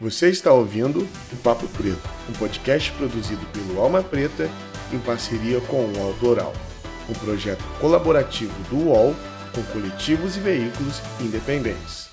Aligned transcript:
Você 0.00 0.30
está 0.30 0.50
ouvindo 0.50 1.06
o 1.30 1.36
Papo 1.42 1.68
Preto, 1.68 2.08
um 2.26 2.32
podcast 2.32 2.90
produzido 2.92 3.44
pelo 3.52 3.78
Alma 3.78 4.02
Preta 4.02 4.48
em 4.90 4.98
parceria 4.98 5.60
com 5.60 5.84
o 5.92 6.02
Autoral, 6.02 6.54
um 7.06 7.12
projeto 7.12 7.62
colaborativo 7.78 8.54
do 8.70 8.88
UOL 8.88 9.14
com 9.54 9.62
coletivos 9.64 10.38
e 10.38 10.40
veículos 10.40 11.02
independentes. 11.20 12.09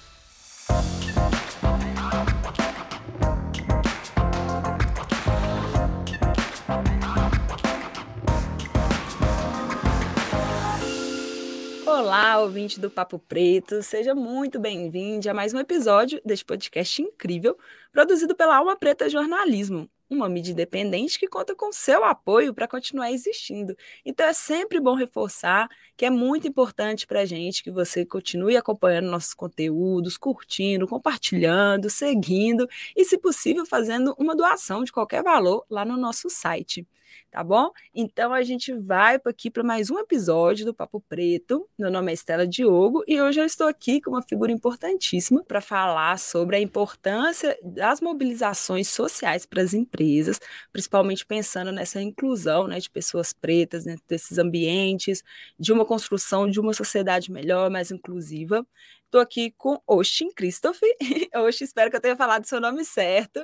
Ouvinte 12.47 12.79
do 12.79 12.89
Papo 12.89 13.19
Preto, 13.19 13.83
seja 13.83 14.15
muito 14.15 14.57
bem-vindo 14.57 15.29
a 15.29 15.33
mais 15.33 15.53
um 15.53 15.59
episódio 15.59 16.21
deste 16.23 16.45
podcast 16.45 17.01
incrível, 17.01 17.57
produzido 17.91 18.33
pela 18.33 18.55
Alma 18.55 18.73
Preta 18.73 19.09
Jornalismo, 19.09 19.89
uma 20.09 20.29
mídia 20.29 20.53
independente 20.53 21.19
que 21.19 21.27
conta 21.27 21.53
com 21.53 21.73
seu 21.73 22.05
apoio 22.05 22.53
para 22.53 22.65
continuar 22.65 23.11
existindo. 23.11 23.75
Então 24.05 24.25
é 24.25 24.31
sempre 24.31 24.79
bom 24.79 24.95
reforçar 24.95 25.67
que 25.97 26.05
é 26.05 26.09
muito 26.09 26.47
importante 26.47 27.05
para 27.05 27.19
a 27.19 27.25
gente 27.25 27.61
que 27.61 27.69
você 27.69 28.05
continue 28.05 28.55
acompanhando 28.55 29.11
nossos 29.11 29.33
conteúdos, 29.33 30.15
curtindo, 30.15 30.87
compartilhando, 30.87 31.89
seguindo 31.89 32.65
e, 32.95 33.03
se 33.03 33.17
possível, 33.17 33.65
fazendo 33.65 34.15
uma 34.17 34.33
doação 34.33 34.85
de 34.85 34.91
qualquer 34.93 35.21
valor 35.21 35.65
lá 35.69 35.83
no 35.83 35.97
nosso 35.97 36.29
site 36.29 36.87
tá 37.31 37.43
bom? 37.43 37.71
Então 37.93 38.33
a 38.33 38.41
gente 38.43 38.73
vai 38.73 39.19
aqui 39.25 39.49
para 39.51 39.63
mais 39.63 39.89
um 39.89 39.99
episódio 39.99 40.65
do 40.65 40.73
Papo 40.73 41.01
Preto. 41.01 41.67
Meu 41.77 41.91
nome 41.91 42.11
é 42.11 42.13
Estela 42.13 42.47
Diogo 42.47 43.03
e 43.07 43.21
hoje 43.21 43.39
eu 43.39 43.45
estou 43.45 43.67
aqui 43.67 44.01
com 44.01 44.11
uma 44.11 44.21
figura 44.21 44.51
importantíssima 44.51 45.43
para 45.43 45.61
falar 45.61 46.17
sobre 46.19 46.55
a 46.55 46.59
importância 46.59 47.57
das 47.63 48.01
mobilizações 48.01 48.87
sociais 48.87 49.45
para 49.45 49.61
as 49.61 49.73
empresas, 49.73 50.39
principalmente 50.71 51.25
pensando 51.25 51.71
nessa 51.71 52.01
inclusão 52.01 52.67
né, 52.67 52.79
de 52.79 52.89
pessoas 52.89 53.33
pretas 53.33 53.83
dentro 53.83 54.03
desses 54.07 54.37
ambientes, 54.37 55.23
de 55.59 55.71
uma 55.73 55.85
construção 55.85 56.49
de 56.49 56.59
uma 56.59 56.73
sociedade 56.73 57.31
melhor, 57.31 57.69
mais 57.69 57.91
inclusiva. 57.91 58.65
Estou 59.07 59.21
aqui 59.21 59.51
com 59.57 59.81
Oshin 59.87 60.29
Christoph. 60.35 60.81
Oshin, 61.33 61.63
espero 61.63 61.89
que 61.89 61.95
eu 61.95 62.01
tenha 62.01 62.17
falado 62.17 62.43
seu 62.43 62.59
nome 62.59 62.83
certo. 62.83 63.39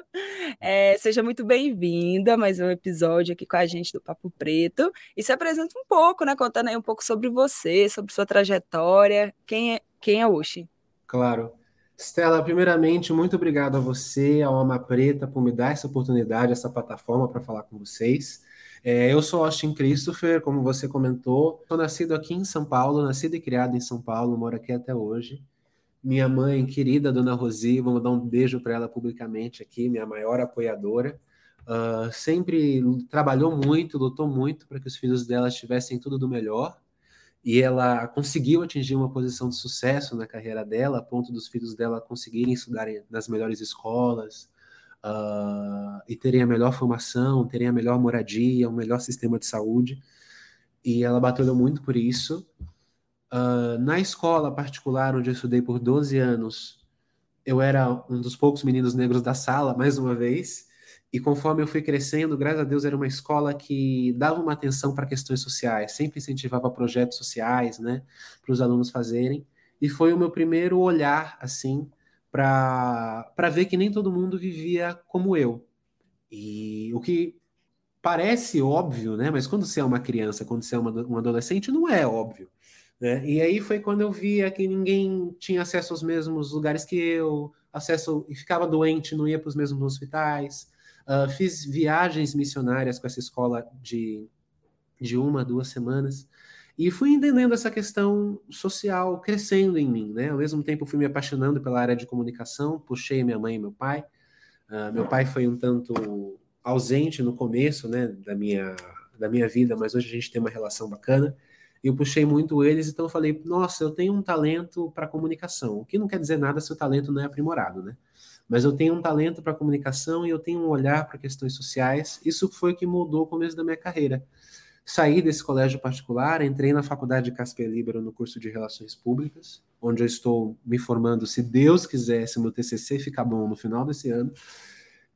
É, 0.60 0.98
seja 0.98 1.24
muito 1.24 1.46
bem-vinda 1.46 2.34
a 2.34 2.38
mais 2.38 2.60
um 2.60 2.70
episódio 2.70 3.32
aqui 3.32 3.46
com 3.46 3.56
a 3.56 3.66
gente 3.66 3.94
do 3.94 4.02
Papo 4.02 4.30
Preto. 4.30 4.92
E 5.16 5.24
se 5.24 5.32
apresenta 5.32 5.80
um 5.80 5.86
pouco, 5.88 6.26
né? 6.26 6.36
Contando 6.36 6.68
aí 6.68 6.76
um 6.76 6.82
pouco 6.82 7.02
sobre 7.02 7.30
você, 7.30 7.88
sobre 7.88 8.14
sua 8.14 8.26
trajetória. 8.26 9.34
Quem 9.46 9.76
é, 9.76 9.82
quem 10.02 10.22
é 10.22 10.28
Oshin? 10.28 10.68
Claro. 11.08 11.54
Stella, 11.98 12.44
primeiramente, 12.44 13.14
muito 13.14 13.38
obrigado 13.38 13.78
a 13.78 13.80
você, 13.80 14.42
ao 14.42 14.56
Alma 14.56 14.78
Preta, 14.78 15.28
por 15.30 15.42
me 15.42 15.54
dar 15.54 15.72
essa 15.72 15.88
oportunidade, 15.88 16.52
essa 16.52 16.70
plataforma 16.70 17.30
para 17.30 17.40
falar 17.40 17.64
com 17.64 17.78
vocês. 17.78 18.44
É, 18.84 19.14
eu 19.14 19.22
sou 19.22 19.46
Austin 19.46 19.74
Christopher, 19.74 20.42
como 20.42 20.62
você 20.62 20.90
comentou. 20.90 21.64
Sou 21.70 21.78
nascido 21.78 22.14
aqui 22.14 22.34
em 22.34 22.44
São 22.44 22.66
Paulo, 22.66 23.02
nascido 23.02 23.36
e 23.36 23.40
criado 23.40 23.78
em 23.78 23.80
São 23.80 24.02
Paulo, 24.02 24.38
moro 24.38 24.58
aqui 24.58 24.74
até 24.74 24.94
hoje 24.94 25.42
minha 26.04 26.28
mãe 26.28 26.66
querida, 26.66 27.14
Dona 27.14 27.34
Rosi, 27.34 27.80
vamos 27.80 28.04
dar 28.04 28.10
um 28.12 28.20
beijo 28.20 28.60
para 28.60 28.74
ela 28.74 28.90
publicamente 28.90 29.64
aqui, 29.64 29.88
minha 29.90 30.06
maior 30.06 30.40
apoiadora. 30.42 31.20
Uh, 31.62 32.12
sempre 32.12 32.84
trabalhou 33.10 33.56
muito, 33.56 33.98
lutou 33.98 34.28
muito 34.28 34.68
para 34.68 34.82
que 34.82 34.88
os 34.88 34.98
filhos 34.98 35.26
dela 35.26 35.50
tivessem 35.50 35.98
tudo 35.98 36.20
do 36.20 36.28
melhor. 36.28 36.78
E 37.44 37.62
ela 37.62 38.08
conseguiu 38.08 38.64
atingir 38.64 38.96
uma 38.96 39.10
posição 39.10 39.50
de 39.50 39.56
sucesso 39.56 40.16
na 40.16 40.28
carreira 40.28 40.66
dela, 40.66 41.00
a 41.00 41.02
ponto 41.02 41.32
dos 41.32 41.48
filhos 41.48 41.76
dela 41.76 42.02
conseguirem 42.02 42.54
estudar 42.54 42.88
nas 43.10 43.28
melhores 43.28 43.62
escolas 43.62 44.50
uh, 45.06 46.02
e 46.08 46.16
terem 46.16 46.42
a 46.42 46.48
melhor 46.48 46.74
formação, 46.74 47.48
terem 47.48 47.68
a 47.68 47.74
melhor 47.74 48.00
moradia, 48.00 48.70
o 48.70 48.74
melhor 48.74 49.00
sistema 49.00 49.40
de 49.40 49.46
saúde. 49.46 50.02
E 50.84 51.04
ela 51.04 51.20
batalhou 51.20 51.56
muito 51.56 51.82
por 51.82 51.96
isso. 51.96 52.46
Uh, 53.34 53.80
na 53.80 54.00
escola 54.00 54.54
particular, 54.54 55.16
onde 55.16 55.28
eu 55.28 55.34
estudei 55.34 55.60
por 55.60 55.80
12 55.80 56.20
anos, 56.20 56.80
eu 57.44 57.60
era 57.60 57.92
um 58.08 58.22
dos 58.22 58.36
poucos 58.36 58.64
meninos 58.64 58.94
negros 58.94 59.24
da 59.24 59.34
sala, 59.34 59.76
mais 59.76 59.98
uma 59.98 60.14
vez, 60.14 60.68
e 61.12 61.20
conforme 61.20 61.64
eu 61.64 61.68
fui 61.68 61.82
crescendo, 61.82 62.38
graças 62.38 62.60
a 62.60 62.64
Deus, 62.64 62.86
era 62.86 62.96
uma 62.96 63.08
escola 63.08 63.52
que 63.52 64.14
dava 64.14 64.40
uma 64.40 64.54
atenção 64.54 64.94
para 64.94 65.08
questões 65.08 65.42
sociais, 65.42 65.94
sempre 65.94 66.20
incentivava 66.20 66.70
projetos 66.70 67.18
sociais, 67.18 67.80
né, 67.80 68.04
para 68.44 68.54
os 68.54 68.62
alunos 68.62 68.92
fazerem, 68.92 69.48
e 69.82 69.90
foi 69.90 70.14
o 70.14 70.18
meu 70.18 70.30
primeiro 70.30 70.80
olhar, 70.80 71.36
assim, 71.42 71.90
para 72.32 73.50
ver 73.52 73.66
que 73.66 73.78
nem 73.78 73.92
todo 73.92 74.12
mundo 74.14 74.38
vivia 74.38 74.94
como 75.08 75.36
eu. 75.36 75.68
E 76.32 76.94
o 76.94 77.02
que 77.02 77.36
parece 78.00 78.62
óbvio, 78.62 79.18
né, 79.18 79.32
mas 79.32 79.48
quando 79.48 79.66
você 79.66 79.80
é 79.80 79.84
uma 79.84 80.00
criança, 80.00 80.46
quando 80.46 80.62
você 80.62 80.76
é 80.76 80.80
uma, 80.80 80.92
um 81.08 81.18
adolescente, 81.18 81.72
não 81.72 81.90
é 81.90 82.06
óbvio. 82.06 82.48
Né? 83.04 83.22
E 83.26 83.42
aí 83.42 83.60
foi 83.60 83.82
quando 83.82 84.00
eu 84.00 84.10
via 84.10 84.50
que 84.50 84.66
ninguém 84.66 85.36
tinha 85.38 85.62
acesso 85.62 85.92
aos 85.92 86.02
mesmos 86.02 86.54
lugares 86.54 86.86
que 86.86 86.96
eu, 86.96 87.52
acesso 87.74 88.26
e 88.30 88.34
ficava 88.34 88.66
doente, 88.66 89.14
não 89.14 89.28
ia 89.28 89.38
para 89.38 89.50
os 89.50 89.58
mesmos 89.58 89.82
hospitais. 89.82 90.72
Uh, 91.06 91.30
fiz 91.30 91.66
viagens 91.66 92.34
missionárias 92.34 92.98
com 92.98 93.06
essa 93.06 93.20
escola 93.20 93.68
de, 93.82 94.26
de 95.02 95.18
uma, 95.18 95.44
duas 95.44 95.68
semanas. 95.68 96.30
E 96.78 96.90
fui 96.90 97.10
entendendo 97.10 97.54
essa 97.54 97.70
questão 97.70 98.40
social 98.50 99.20
crescendo 99.20 99.78
em 99.78 99.92
mim, 99.92 100.14
né? 100.14 100.30
Ao 100.30 100.38
mesmo 100.38 100.64
tempo 100.64 100.86
fui 100.86 100.98
me 100.98 101.04
apaixonando 101.04 101.60
pela 101.60 101.82
área 101.82 101.98
de 101.98 102.06
comunicação, 102.06 102.80
puxei 102.80 103.22
minha 103.22 103.38
mãe 103.38 103.56
e 103.56 103.60
meu 103.60 103.74
pai. 103.74 104.06
Uh, 104.70 104.94
meu 104.94 105.06
pai 105.10 105.26
foi 105.26 105.46
um 105.46 105.58
tanto 105.58 106.40
ausente 106.64 107.22
no 107.22 107.36
começo, 107.36 107.90
né, 107.90 108.08
da 108.08 108.34
minha 108.34 108.74
da 109.20 109.28
minha 109.30 109.48
vida, 109.48 109.76
mas 109.76 109.94
hoje 109.94 110.08
a 110.08 110.12
gente 110.14 110.32
tem 110.32 110.40
uma 110.40 110.50
relação 110.50 110.90
bacana 110.90 111.36
eu 111.84 111.96
puxei 111.96 112.26
muito 112.26 112.64
eles, 112.64 112.88
então 112.88 113.06
eu 113.06 113.10
falei, 113.10 113.42
nossa, 113.44 113.84
eu 113.84 113.92
tenho 113.92 114.14
um 114.14 114.22
talento 114.22 114.92
para 114.92 115.08
comunicação, 115.08 115.80
o 115.80 115.86
que 115.86 115.98
não 115.98 116.08
quer 116.08 116.20
dizer 116.20 116.38
nada 116.38 116.62
se 116.62 116.72
o 116.72 116.76
talento 116.76 117.12
não 117.12 117.22
é 117.22 117.26
aprimorado, 117.26 117.84
né? 117.84 117.98
Mas 118.48 118.64
eu 118.64 118.74
tenho 118.74 118.94
um 118.94 119.02
talento 119.02 119.42
para 119.42 119.54
comunicação 119.54 120.26
e 120.26 120.30
eu 120.30 120.40
tenho 120.40 120.60
um 120.60 120.68
olhar 120.68 121.08
para 121.08 121.18
questões 121.18 121.54
sociais. 121.56 122.20
Isso 122.26 122.50
foi 122.50 122.74
o 122.74 122.76
que 122.76 122.86
mudou 122.86 123.24
o 123.24 123.28
começo 123.28 123.56
da 123.56 123.64
minha 123.64 123.78
carreira. 123.78 124.24
Saí 124.86 125.22
desse 125.22 125.42
colégio 125.42 125.80
particular, 125.80 126.42
entrei 126.42 126.74
na 126.74 126.84
faculdade 126.84 127.32
de 127.32 127.38
Casper 127.38 127.70
Libero 127.70 128.02
no 128.02 128.12
curso 128.12 128.40
de 128.40 128.50
Relações 128.50 128.94
Públicas, 128.94 129.64
onde 129.82 130.04
eu 130.04 130.06
estou 130.06 130.58
me 130.66 130.78
formando, 130.78 131.26
se 131.26 131.42
Deus 131.42 131.86
quiser, 131.86 132.28
se 132.28 132.40
meu 132.40 132.52
TCC 132.52 133.00
ficar 133.00 133.24
bom 133.24 133.48
no 133.48 133.56
final 133.56 133.86
desse 133.86 134.10
ano. 134.10 134.34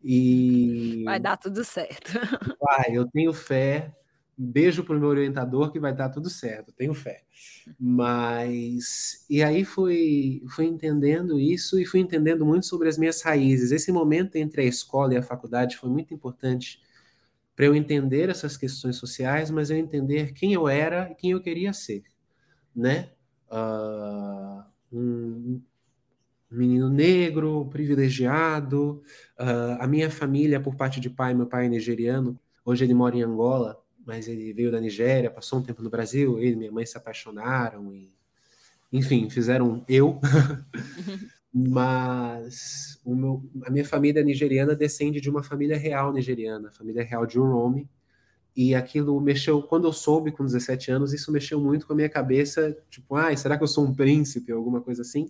E 0.01 1.03
vai 1.03 1.19
dar 1.19 1.35
tudo 1.35 1.65
certo. 1.65 2.13
Vai, 2.61 2.95
eu 2.95 3.05
tenho 3.07 3.33
fé, 3.33 3.93
beijo 4.37 4.83
para 4.83 4.95
o 4.95 4.99
meu 4.99 5.09
orientador 5.09 5.71
que 5.71 5.79
vai 5.79 5.93
dar 5.93 6.09
tudo 6.09 6.29
certo, 6.29 6.71
tenho 6.71 6.93
fé. 6.93 7.23
Mas 7.79 9.25
e 9.29 9.41
aí 9.41 9.65
fui 9.65 10.43
fui 10.49 10.65
entendendo 10.65 11.39
isso 11.39 11.79
e 11.79 11.85
fui 11.85 11.99
entendendo 11.99 12.45
muito 12.45 12.65
sobre 12.67 12.87
as 12.87 12.97
minhas 12.97 13.21
raízes. 13.21 13.71
Esse 13.71 13.91
momento 13.91 14.35
entre 14.35 14.61
a 14.61 14.65
escola 14.65 15.13
e 15.15 15.17
a 15.17 15.23
faculdade 15.23 15.77
foi 15.77 15.89
muito 15.89 16.13
importante 16.13 16.81
para 17.55 17.65
eu 17.65 17.75
entender 17.75 18.29
essas 18.29 18.55
questões 18.55 18.97
sociais, 18.97 19.49
mas 19.49 19.71
eu 19.71 19.77
entender 19.77 20.33
quem 20.33 20.53
eu 20.53 20.67
era 20.67 21.09
e 21.11 21.15
quem 21.15 21.31
eu 21.31 21.41
queria 21.41 21.73
ser, 21.73 22.03
né? 22.75 23.09
Uh, 23.49 24.63
um 24.91 25.61
menino 26.51 26.89
negro, 26.89 27.67
privilegiado. 27.71 29.01
Uh, 29.39 29.77
a 29.79 29.87
minha 29.87 30.09
família, 30.09 30.59
por 30.59 30.75
parte 30.75 30.99
de 30.99 31.09
pai, 31.09 31.33
meu 31.33 31.47
pai 31.47 31.65
é 31.65 31.69
nigeriano. 31.69 32.39
Hoje 32.63 32.85
ele 32.85 32.93
mora 32.93 33.15
em 33.15 33.23
Angola 33.23 33.81
mas 34.07 34.29
ele 34.29 34.53
veio 34.53 34.71
da 34.71 34.79
Nigéria, 34.79 35.29
passou 35.29 35.59
um 35.59 35.61
tempo 35.61 35.83
no 35.83 35.89
Brasil, 35.89 36.39
ele 36.39 36.53
e 36.53 36.55
minha 36.55 36.71
mãe 36.71 36.85
se 36.85 36.97
apaixonaram 36.97 37.93
e, 37.93 38.09
enfim, 38.89 39.29
fizeram 39.29 39.83
eu. 39.85 40.21
mas 41.53 42.97
meu, 43.05 43.43
a 43.65 43.69
minha 43.69 43.83
família 43.83 44.23
nigeriana 44.23 44.73
descende 44.73 45.19
de 45.19 45.29
uma 45.29 45.43
família 45.43 45.77
real 45.77 46.13
nigeriana, 46.13 46.71
família 46.71 47.03
real 47.03 47.25
de 47.25 47.37
Uromi, 47.37 47.89
e 48.55 48.73
aquilo 48.73 49.19
mexeu, 49.19 49.61
quando 49.61 49.87
eu 49.87 49.93
soube 49.93 50.31
com 50.31 50.45
17 50.45 50.89
anos, 50.89 51.11
isso 51.11 51.29
mexeu 51.29 51.59
muito 51.59 51.85
com 51.85 51.91
a 51.91 51.95
minha 51.95 52.09
cabeça, 52.09 52.77
tipo, 52.89 53.13
ai, 53.13 53.35
será 53.35 53.57
que 53.57 53.63
eu 53.63 53.67
sou 53.67 53.85
um 53.85 53.93
príncipe, 53.93 54.53
alguma 54.53 54.79
coisa 54.79 55.01
assim? 55.01 55.27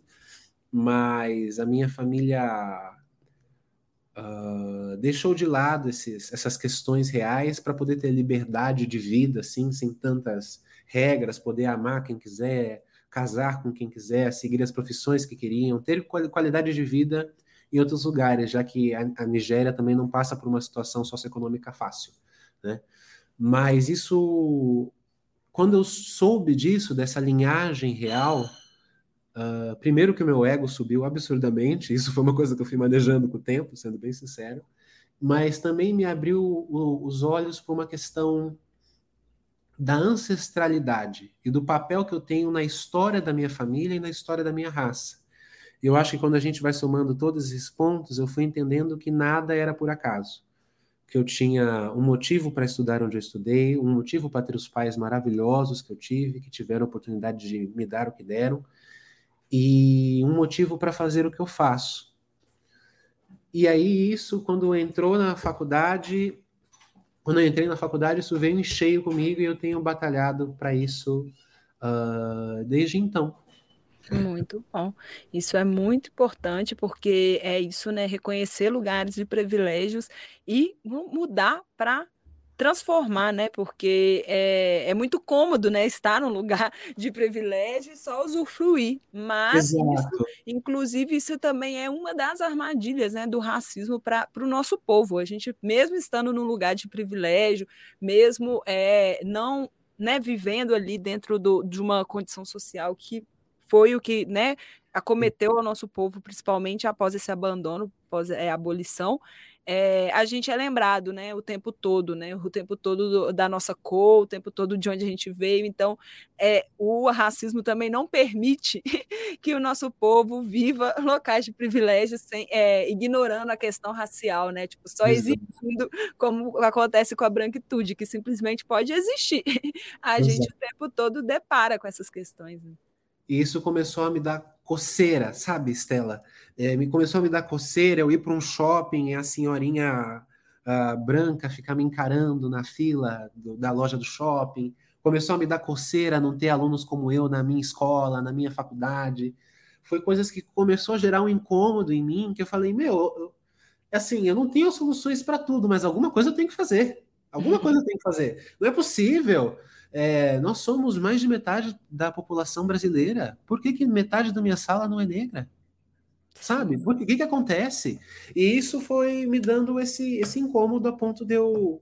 Mas 0.72 1.58
a 1.58 1.66
minha 1.66 1.90
família 1.90 2.96
uh, 4.18 4.98
deixou 4.98 5.34
de 5.34 5.46
lado 5.46 5.90
esses, 5.90 6.34
essas 6.34 6.58
questões 6.58 7.10
reais 7.10 7.60
para 7.60 7.74
poder 7.74 7.98
ter 7.98 8.12
liberdade 8.12 8.86
de 8.88 8.98
vida, 8.98 9.42
assim, 9.42 9.72
sem 9.72 9.94
tantas 9.94 10.64
regras, 10.86 11.38
poder 11.38 11.66
amar 11.66 12.04
quem 12.04 12.18
quiser, 12.18 12.84
casar 13.10 13.62
com 13.62 13.72
quem 13.72 13.90
quiser, 13.90 14.32
seguir 14.32 14.62
as 14.64 14.72
profissões 14.72 15.26
que 15.26 15.36
queriam, 15.36 15.82
ter 15.82 16.08
qualidade 16.08 16.74
de 16.74 16.84
vida 16.84 17.34
em 17.72 17.80
outros 17.80 18.06
lugares, 18.06 18.50
já 18.50 18.64
que 18.64 18.94
a, 18.94 19.12
a 19.18 19.26
Nigéria 19.26 19.74
também 19.74 19.96
não 19.96 20.08
passa 20.08 20.36
por 20.36 20.48
uma 20.48 20.62
situação 20.62 21.04
socioeconômica 21.04 21.72
fácil, 21.72 22.14
né? 22.64 22.82
Mas 23.38 23.88
isso, 23.88 24.92
quando 25.52 25.78
eu 25.78 25.84
soube 25.84 26.56
disso, 26.56 26.96
dessa 26.96 27.20
linhagem 27.20 27.94
real, 27.94 28.50
Uh, 29.38 29.76
primeiro 29.76 30.16
que 30.16 30.24
o 30.24 30.26
meu 30.26 30.44
ego 30.44 30.68
subiu 30.68 31.06
absurdamente, 31.06 31.94
isso 31.94 32.12
foi 32.12 32.24
uma 32.24 32.34
coisa 32.34 32.56
que 32.56 32.62
eu 32.64 32.66
fui 32.66 32.76
manejando 32.76 33.30
com 33.30 33.38
o 33.38 33.40
tempo, 33.40 33.78
sendo 33.78 33.96
bem 33.96 34.12
sincero, 34.12 34.64
mas 35.22 35.60
também 35.60 35.94
me 35.94 36.06
abriu 36.06 36.42
o, 36.44 37.06
os 37.06 37.22
olhos 37.22 37.62
para 37.62 37.74
uma 37.76 37.86
questão 37.86 38.58
da 39.78 39.94
ancestralidade 39.94 41.32
e 41.46 41.52
do 41.52 41.64
papel 41.64 42.04
que 42.04 42.14
eu 42.14 42.20
tenho 42.20 42.50
na 42.50 42.64
história 42.64 43.22
da 43.22 43.32
minha 43.32 43.50
família 43.50 43.96
e 43.96 44.00
na 44.00 44.10
história 44.10 44.44
da 44.44 44.52
minha 44.52 44.72
raça. 44.72 45.20
Eu 45.84 45.96
acho 45.96 46.12
que 46.12 46.18
quando 46.18 46.34
a 46.34 46.40
gente 46.40 46.60
vai 46.60 46.74
somando 46.74 47.14
todos 47.14 47.52
esses 47.52 47.70
pontos, 47.70 48.18
eu 48.18 48.26
fui 48.26 48.44
entendendo 48.44 48.98
que 48.98 49.12
nada 49.12 49.54
era 49.54 49.72
por 49.72 49.92
acaso. 49.92 50.44
Que 51.08 51.16
eu 51.16 51.24
tinha 51.24 51.92
um 51.94 52.02
motivo 52.02 52.52
para 52.52 52.66
estudar 52.66 53.04
onde 53.04 53.16
eu 53.16 53.20
estudei, 53.20 53.78
um 53.78 53.94
motivo 53.94 54.32
para 54.32 54.42
ter 54.42 54.56
os 54.56 54.68
pais 54.68 54.98
maravilhosos 54.98 55.80
que 55.80 55.92
eu 55.92 55.96
tive, 55.96 56.42
que 56.42 56.50
tiveram 56.50 56.88
a 56.88 56.90
oportunidade 56.90 57.48
de 57.48 57.72
me 57.76 57.86
dar 57.86 58.08
o 58.08 58.12
que 58.12 58.24
deram, 58.24 58.66
e 59.52 60.22
um 60.24 60.34
motivo 60.34 60.78
para 60.78 60.92
fazer 60.92 61.26
o 61.26 61.32
que 61.32 61.40
eu 61.40 61.46
faço. 61.46 62.16
E 63.54 63.68
aí, 63.68 64.12
isso, 64.12 64.42
quando 64.42 64.76
entrou 64.76 65.18
na 65.18 65.36
faculdade, 65.36 66.38
quando 67.24 67.40
eu 67.40 67.48
entrei 67.48 67.68
na 67.68 67.76
faculdade, 67.76 68.20
isso 68.20 68.38
veio 68.38 68.60
em 68.60 68.64
cheio 68.64 69.04
comigo 69.04 69.42
e 69.42 69.46
eu 69.46 69.56
tenho 69.56 69.82
batalhado 69.82 70.56
para 70.58 70.74
isso 70.74 71.28
uh, 71.82 72.64
desde 72.66 72.98
então. 72.98 73.36
Muito 74.12 74.64
bom. 74.72 74.94
Isso 75.34 75.58
é 75.58 75.64
muito 75.64 76.10
importante 76.10 76.76
porque 76.76 77.40
é 77.44 77.60
isso, 77.60 77.92
né? 77.92 78.06
Reconhecer 78.06 78.70
lugares 78.70 79.16
de 79.16 79.26
privilégios 79.26 80.08
e 80.48 80.78
mudar 80.86 81.62
para 81.76 82.08
transformar, 82.58 83.32
né? 83.32 83.50
Porque 83.50 84.26
é, 84.28 84.90
é 84.90 84.94
muito 84.94 85.20
cômodo, 85.20 85.70
né? 85.70 85.86
Estar 85.86 86.20
num 86.20 86.30
lugar 86.30 86.74
de 86.98 87.12
privilégio 87.12 87.94
e 87.94 87.98
só 87.98 88.26
usufruir. 88.26 89.00
Mas, 89.14 89.72
isso, 89.72 89.78
inclusive, 90.46 91.16
isso 91.16 91.38
também 91.38 91.84
é 91.84 91.90
uma 91.90 92.14
das 92.14 92.42
armadilhas 92.42 93.14
né, 93.14 93.28
do 93.28 93.40
racismo 93.40 94.00
para 94.00 94.28
o 94.36 94.48
nosso 94.48 94.78
povo. 94.78 95.20
A 95.20 95.26
gente, 95.26 95.56
mesmo 95.62 95.96
estando 95.96 96.34
num 96.34 96.44
lugar 96.44 96.74
de 96.74 96.90
privilégio, 96.90 97.68
mesmo 98.02 98.62
é, 98.66 99.20
não 99.24 99.70
né, 99.98 100.20
vivendo 100.20 100.74
ali 100.74 100.98
dentro 100.98 101.40
do, 101.40 101.64
de 101.64 101.82
uma 101.82 102.04
condição 102.04 102.44
social 102.44 102.96
que 102.96 103.24
foi 103.68 103.96
o 103.96 104.02
que 104.02 104.26
né, 104.26 104.56
acometeu 104.94 105.58
ao 105.58 105.64
nosso 105.64 105.88
povo, 105.88 106.22
principalmente 106.22 106.88
após 106.88 107.14
esse 107.14 107.32
abandono, 107.32 107.92
após 108.08 108.30
é, 108.30 108.50
a 108.50 108.54
abolição, 108.54 109.20
é, 109.70 110.10
a 110.14 110.24
gente 110.24 110.50
é 110.50 110.56
lembrado, 110.56 111.12
né, 111.12 111.36
o 111.36 111.42
tempo 111.42 111.74
todo, 111.74 112.16
né, 112.16 112.34
o 112.34 112.50
tempo 112.50 112.78
todo 112.78 113.10
do, 113.10 113.34
da 113.34 113.50
nossa 113.50 113.76
cor, 113.76 114.24
o 114.24 114.28
tempo 114.28 114.50
todo 114.50 114.78
de 114.78 114.90
onde 114.90 115.04
a 115.04 115.08
gente 115.08 115.30
veio. 115.30 115.66
Então, 115.66 116.00
é, 116.40 116.66
o 116.78 117.10
racismo 117.12 117.62
também 117.62 117.90
não 117.90 118.08
permite 118.08 118.82
que 119.42 119.54
o 119.54 119.60
nosso 119.60 119.92
povo 119.92 120.42
viva 120.42 120.96
locais 121.04 121.44
de 121.44 121.52
privilégio 121.52 122.18
sem, 122.18 122.48
é, 122.50 122.90
ignorando 122.90 123.50
a 123.50 123.58
questão 123.58 123.92
racial, 123.92 124.52
né, 124.52 124.68
tipo, 124.68 124.88
só 124.88 125.06
exigindo 125.08 125.90
como 126.18 126.58
acontece 126.60 127.14
com 127.14 127.26
a 127.26 127.30
branquitude, 127.30 127.94
que 127.94 128.06
simplesmente 128.06 128.64
pode 128.64 128.94
existir. 128.94 129.44
A 130.02 130.20
Exato. 130.20 130.30
gente 130.30 130.50
o 130.50 130.56
tempo 130.56 130.90
todo 130.90 131.22
depara 131.22 131.78
com 131.78 131.88
essas 131.88 132.10
questões. 132.10 132.64
Né? 132.64 132.74
E 133.28 133.40
isso 133.40 133.62
começou 133.62 134.06
a 134.06 134.12
me 134.12 134.20
dar 134.20 134.58
coceira, 134.64 135.34
sabe, 135.34 135.72
Estela? 135.72 136.22
É, 136.58 136.76
me 136.76 136.88
começou 136.88 137.20
a 137.20 137.22
me 137.22 137.30
dar 137.30 137.44
coceira, 137.44 138.02
eu 138.02 138.12
ir 138.12 138.20
para 138.20 138.34
um 138.34 138.42
shopping 138.42 139.10
e 139.10 139.16
a 139.16 139.24
senhorinha 139.24 140.26
uh, 140.66 141.06
branca 141.06 141.50
ficar 141.50 141.76
me 141.76 141.84
encarando 141.84 142.50
na 142.50 142.64
fila 142.64 143.30
do, 143.36 143.56
da 143.58 143.72
loja 143.72 143.98
do 143.98 144.04
shopping. 144.04 144.76
Começou 145.02 145.36
a 145.36 145.38
me 145.38 145.46
dar 145.46 145.60
coceira 145.60 146.20
não 146.20 146.38
ter 146.38 146.50
alunos 146.50 146.84
como 146.84 147.12
eu 147.12 147.30
na 147.30 147.42
minha 147.42 147.62
escola, 147.62 148.22
na 148.22 148.32
minha 148.32 148.52
faculdade. 148.52 149.34
Foi 149.84 150.02
coisas 150.02 150.30
que 150.30 150.42
começou 150.42 150.96
a 150.96 150.98
gerar 150.98 151.22
um 151.22 151.30
incômodo 151.30 151.94
em 151.94 152.04
mim, 152.04 152.34
que 152.36 152.42
eu 152.42 152.46
falei, 152.46 152.74
meu, 152.74 152.94
eu, 152.94 153.34
assim, 153.92 154.28
eu 154.28 154.36
não 154.36 154.50
tenho 154.50 154.72
soluções 154.72 155.24
para 155.24 155.38
tudo, 155.38 155.70
mas 155.70 155.86
alguma 155.86 156.12
coisa 156.12 156.30
eu 156.30 156.34
tenho 156.34 156.50
que 156.50 156.54
fazer. 156.54 157.06
Alguma 157.32 157.60
coisa 157.60 157.80
eu 157.80 157.86
tenho 157.86 157.98
que 157.98 158.04
fazer. 158.04 158.56
Não 158.60 158.68
é 158.68 158.72
possível 158.72 159.58
é, 160.00 160.40
nós 160.40 160.60
somos 160.60 160.96
mais 161.00 161.20
de 161.20 161.28
metade 161.28 161.76
da 161.90 162.12
população 162.12 162.68
brasileira. 162.68 163.36
Por 163.48 163.60
que, 163.60 163.74
que 163.74 163.84
metade 163.84 164.32
da 164.32 164.44
minha 164.44 164.56
sala 164.56 164.88
não 164.88 165.02
é 165.02 165.08
negra? 165.08 165.50
Sabe? 166.40 166.76
O 166.76 166.96
que, 166.96 167.16
que 167.16 167.24
acontece? 167.24 168.00
E 168.36 168.44
isso 168.44 168.80
foi 168.80 169.26
me 169.26 169.40
dando 169.40 169.80
esse, 169.80 170.20
esse 170.20 170.40
incômodo 170.40 170.88
a 170.88 170.94
ponto 170.96 171.26
de 171.26 171.34
eu 171.34 171.82